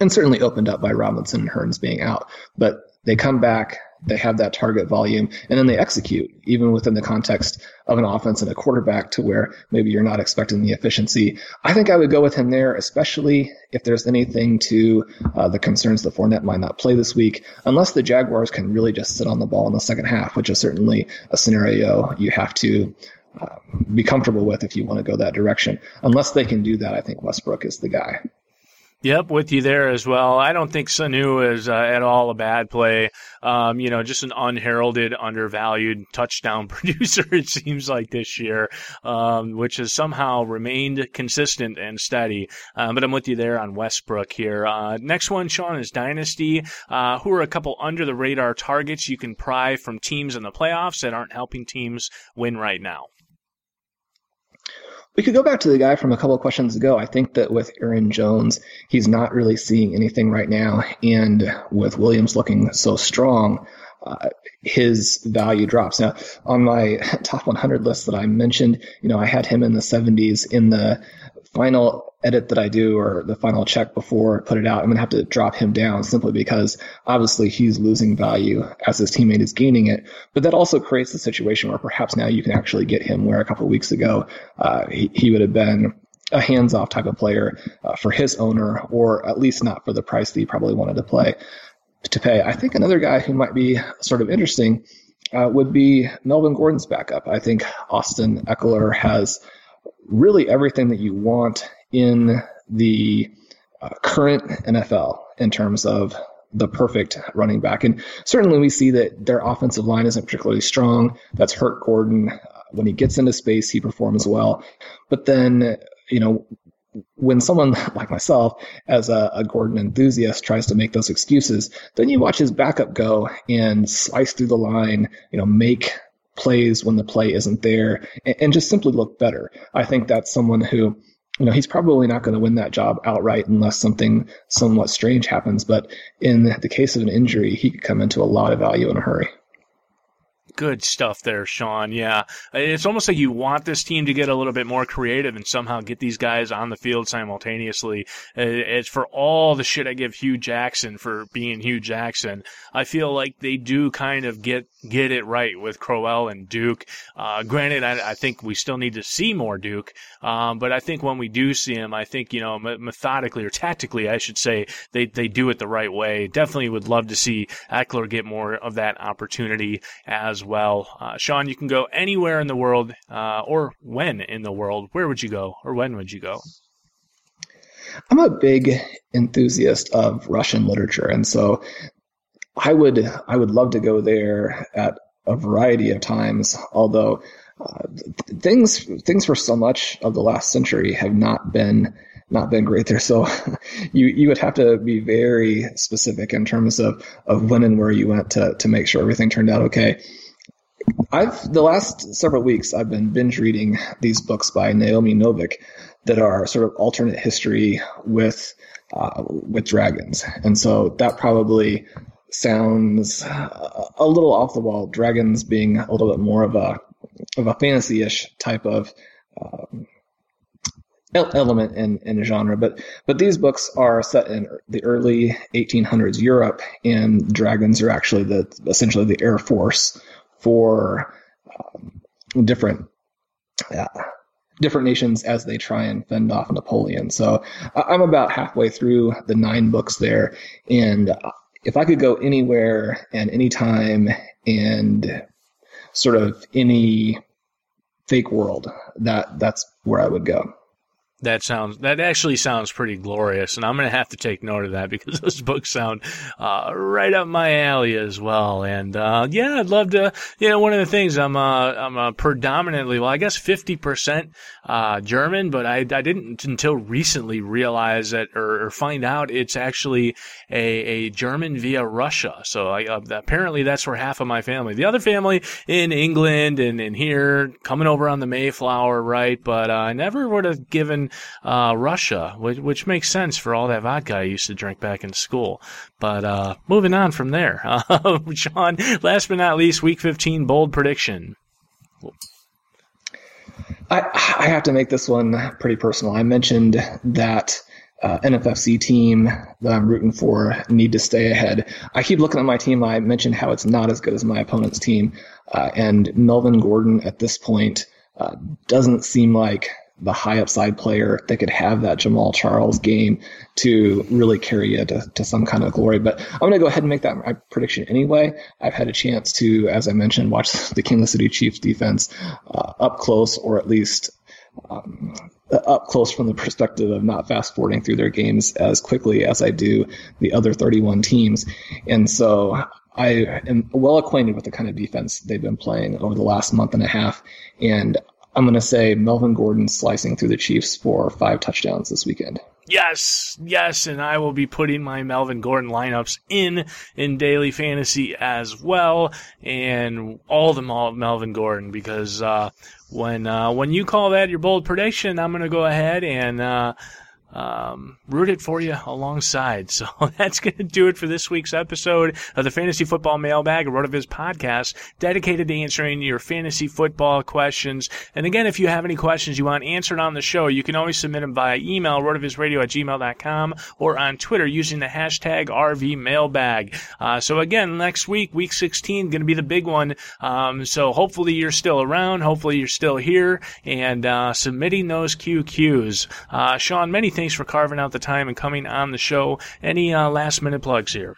[0.00, 2.28] and certainly opened up by Robinson and Hurns being out,
[2.58, 6.94] but they come back, they have that target volume, and then they execute, even within
[6.94, 10.72] the context of an offense and a quarterback to where maybe you're not expecting the
[10.72, 11.38] efficiency.
[11.64, 15.58] I think I would go with him there, especially if there's anything to uh, the
[15.58, 19.26] concerns that Fournette might not play this week, unless the Jaguars can really just sit
[19.26, 22.94] on the ball in the second half, which is certainly a scenario you have to
[23.40, 23.56] uh,
[23.94, 25.78] be comfortable with if you want to go that direction.
[26.02, 28.20] Unless they can do that, I think Westbrook is the guy.
[29.02, 30.38] Yep, with you there as well.
[30.38, 33.08] I don't think Sanu is uh, at all a bad play.
[33.42, 38.68] Um, you know, just an unheralded, undervalued touchdown producer, it seems like this year,
[39.02, 42.50] um, which has somehow remained consistent and steady.
[42.76, 44.66] Um, but I'm with you there on Westbrook here.
[44.66, 49.08] Uh, next one, Sean, is Dynasty, uh, who are a couple under the radar targets
[49.08, 53.06] you can pry from teams in the playoffs that aren't helping teams win right now.
[55.16, 56.96] We could go back to the guy from a couple of questions ago.
[56.96, 60.84] I think that with Aaron Jones, he's not really seeing anything right now.
[61.02, 63.66] And with Williams looking so strong,
[64.06, 64.30] uh,
[64.62, 66.00] his value drops.
[66.00, 66.14] Now,
[66.46, 69.80] on my top 100 list that I mentioned, you know, I had him in the
[69.80, 70.50] 70s.
[70.52, 71.02] In the
[71.54, 74.86] final edit that I do or the final check before I put it out, I'm
[74.86, 79.10] going to have to drop him down simply because obviously he's losing value as his
[79.10, 80.08] teammate is gaining it.
[80.34, 83.40] But that also creates the situation where perhaps now you can actually get him where
[83.40, 84.26] a couple weeks ago
[84.58, 85.94] uh, he, he would have been
[86.32, 89.92] a hands off type of player uh, for his owner, or at least not for
[89.92, 91.34] the price that he probably wanted to play
[92.10, 92.40] to pay.
[92.40, 94.84] I think another guy who might be sort of interesting
[95.32, 97.28] uh, would be Melvin Gordon's backup.
[97.28, 99.40] I think Austin Ekeler has
[100.10, 103.30] really everything that you want in the
[103.80, 106.14] uh, current NFL in terms of
[106.52, 107.84] the perfect running back.
[107.84, 111.18] And certainly we see that their offensive line isn't particularly strong.
[111.34, 112.30] That's hurt Gordon.
[112.30, 112.38] Uh,
[112.72, 114.64] when he gets into space, he performs well.
[115.08, 116.46] But then, you know,
[117.14, 122.08] when someone like myself, as a, a, Gordon enthusiast, tries to make those excuses, then
[122.08, 125.92] you watch his backup go and slice through the line, you know, make
[126.36, 129.50] plays when the play isn't there, and, and just simply look better.
[129.74, 130.96] I think that's someone who
[131.38, 135.26] you know, he's probably not going to win that job outright unless something somewhat strange
[135.26, 135.64] happens.
[135.64, 138.90] But in the case of an injury, he could come into a lot of value
[138.90, 139.28] in a hurry.
[140.60, 141.90] Good stuff there, Sean.
[141.90, 142.24] Yeah.
[142.52, 145.46] It's almost like you want this team to get a little bit more creative and
[145.46, 148.06] somehow get these guys on the field simultaneously.
[148.36, 152.44] It's for all the shit I give Hue Jackson for being Hue Jackson.
[152.74, 156.84] I feel like they do kind of get get it right with Crowell and Duke.
[157.16, 159.92] Uh, granted, I, I, think we still need to see more Duke,
[160.22, 163.50] um, but I think when we do see him, I think you know methodically or
[163.50, 166.28] tactically, I should say, they they do it the right way.
[166.28, 170.49] Definitely would love to see Ekeler get more of that opportunity as well.
[170.54, 174.88] Uh, Sean, you can go anywhere in the world, uh, or when in the world.
[174.92, 176.40] Where would you go, or when would you go?
[178.10, 178.72] I'm a big
[179.14, 181.62] enthusiast of Russian literature, and so
[182.56, 186.56] I would I would love to go there at a variety of times.
[186.72, 187.22] Although
[187.60, 187.86] uh,
[188.40, 191.94] things things for so much of the last century have not been
[192.30, 193.00] not been great there.
[193.00, 193.26] So
[193.92, 197.90] you you would have to be very specific in terms of of when and where
[197.90, 200.00] you went to to make sure everything turned out okay.
[201.12, 205.54] I've the last several weeks I've been binge reading these books by Naomi Novik
[206.04, 208.54] that are sort of alternate history with
[208.92, 211.86] uh, with dragons, and so that probably
[212.30, 214.86] sounds a little off the wall.
[214.86, 216.78] Dragons being a little bit more of a
[217.36, 218.92] of a fantasy-ish type of
[219.40, 219.86] um,
[221.14, 226.20] element in, in the genre, but but these books are set in the early 1800s
[226.20, 230.00] Europe, and dragons are actually the essentially the air force
[230.40, 231.14] for
[231.58, 232.00] um,
[232.44, 232.86] different.
[233.74, 233.86] Uh,
[234.60, 237.08] different nations as they try and fend off Napoleon.
[237.08, 237.42] So
[237.74, 240.36] I'm about halfway through the nine books there,
[240.68, 241.14] and
[241.64, 244.08] if I could go anywhere and anytime
[244.46, 245.22] and
[245.92, 247.18] sort of any
[248.06, 250.52] fake world, that that's where I would go.
[251.22, 254.72] That sounds that actually sounds pretty glorious, and I'm gonna have to take note of
[254.72, 256.02] that because those books sound
[256.38, 258.64] uh, right up my alley as well.
[258.64, 260.12] And uh, yeah, I'd love to.
[260.38, 263.76] You know, one of the things I'm uh, I'm uh, predominantly well, I guess 50
[263.76, 264.32] percent
[264.64, 269.56] uh, German, but I I didn't until recently realize that or, or find out it's
[269.56, 270.16] actually
[270.48, 272.40] a, a German via Russia.
[272.44, 276.60] So I, uh, apparently that's where half of my family, the other family in England
[276.60, 279.42] and, and here coming over on the Mayflower, right?
[279.42, 281.09] But I never would have given
[281.44, 285.04] uh, Russia, which, which, makes sense for all that vodka I used to drink back
[285.04, 285.60] in school.
[285.98, 288.76] But uh, moving on from there, uh, Sean.
[289.02, 291.36] Last but not least, Week 15 bold prediction.
[293.90, 294.02] I,
[294.38, 296.14] I have to make this one pretty personal.
[296.14, 297.60] I mentioned that
[298.02, 301.74] uh, NFFC team that I'm rooting for need to stay ahead.
[301.94, 302.82] I keep looking at my team.
[302.82, 305.12] I mentioned how it's not as good as my opponent's team,
[305.52, 307.86] uh, and Melvin Gordon at this point
[308.16, 308.36] uh,
[308.68, 309.70] doesn't seem like
[310.02, 313.20] the high upside player that could have that Jamaal Charles game
[313.56, 315.98] to really carry you to, to some kind of glory.
[315.98, 318.32] But I'm going to go ahead and make that my prediction anyway.
[318.60, 322.12] I've had a chance to, as I mentioned, watch the Kansas City Chiefs defense
[322.46, 324.10] uh, up close, or at least
[324.68, 325.14] um,
[325.50, 329.42] up close from the perspective of not fast forwarding through their games as quickly as
[329.42, 329.86] I do
[330.20, 331.46] the other 31 teams.
[331.86, 336.14] And so I am well acquainted with the kind of defense they've been playing over
[336.14, 337.22] the last month and a half.
[337.60, 337.96] And
[338.34, 342.40] I'm going to say Melvin Gordon slicing through the Chiefs for five touchdowns this weekend.
[342.68, 348.14] Yes, yes, and I will be putting my Melvin Gordon lineups in in daily fantasy
[348.14, 349.12] as well,
[349.42, 352.50] and all the Melvin Gordon because uh,
[352.88, 356.40] when uh, when you call that your bold prediction, I'm going to go ahead and.
[356.40, 356.74] Uh,
[357.32, 359.70] um, root it for you alongside.
[359.80, 359.86] So
[360.18, 363.70] that's going to do it for this week's episode of the Fantasy Football Mailbag, a
[363.70, 367.88] RotoViz podcast dedicated to answering your fantasy football questions.
[368.14, 370.76] And again, if you have any questions you want answered on the show, you can
[370.76, 376.78] always submit them via email, rotovizradio at gmail.com, or on Twitter using the hashtag RVMailbag.
[377.00, 379.94] Uh, so again, next week, week 16, going to be the big one.
[380.20, 382.20] Um, so hopefully you're still around.
[382.20, 386.06] Hopefully you're still here and uh, submitting those QQs.
[386.30, 389.38] Uh, Sean, many thanks for carving out the time and coming on the show.
[389.62, 391.16] Any uh, last minute plugs here?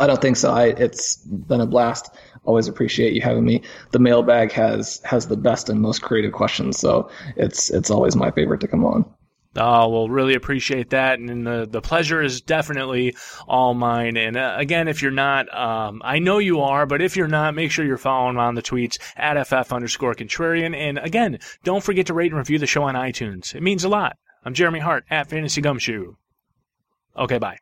[0.00, 0.50] I don't think so.
[0.50, 2.14] I, it's been a blast.
[2.44, 3.62] Always appreciate you having me.
[3.92, 8.30] The mailbag has has the best and most creative questions, so it's it's always my
[8.30, 9.04] favorite to come on.
[9.58, 11.18] Oh, well, really appreciate that.
[11.18, 14.16] And the, the pleasure is definitely all mine.
[14.16, 17.54] And uh, again, if you're not, um, I know you are, but if you're not,
[17.54, 20.76] make sure you're following on the tweets at FF underscore contrarian.
[20.76, 23.54] And again, don't forget to rate and review the show on iTunes.
[23.54, 24.16] It means a lot.
[24.44, 26.14] I'm Jeremy Hart at Fantasy Gumshoe.
[27.16, 27.58] Okay, bye.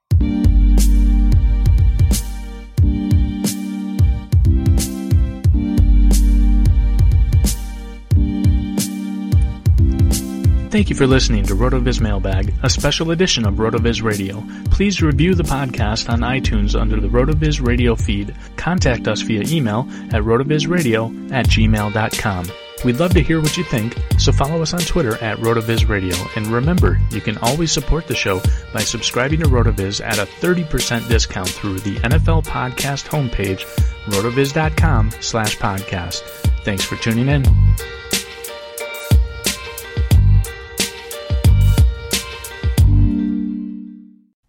[10.76, 14.44] Thank you for listening to RotoViz Mailbag, a special edition of RotoViz Radio.
[14.70, 18.36] Please review the podcast on iTunes under the RotoViz Radio feed.
[18.56, 22.50] Contact us via email at rotovizradio at gmail.com.
[22.84, 26.14] We'd love to hear what you think, so follow us on Twitter at RotoViz Radio.
[26.36, 28.42] And remember, you can always support the show
[28.74, 33.64] by subscribing to RotoViz at a 30% discount through the NFL Podcast homepage,
[34.08, 36.20] rotoviz.com slash podcast.
[36.64, 37.44] Thanks for tuning in.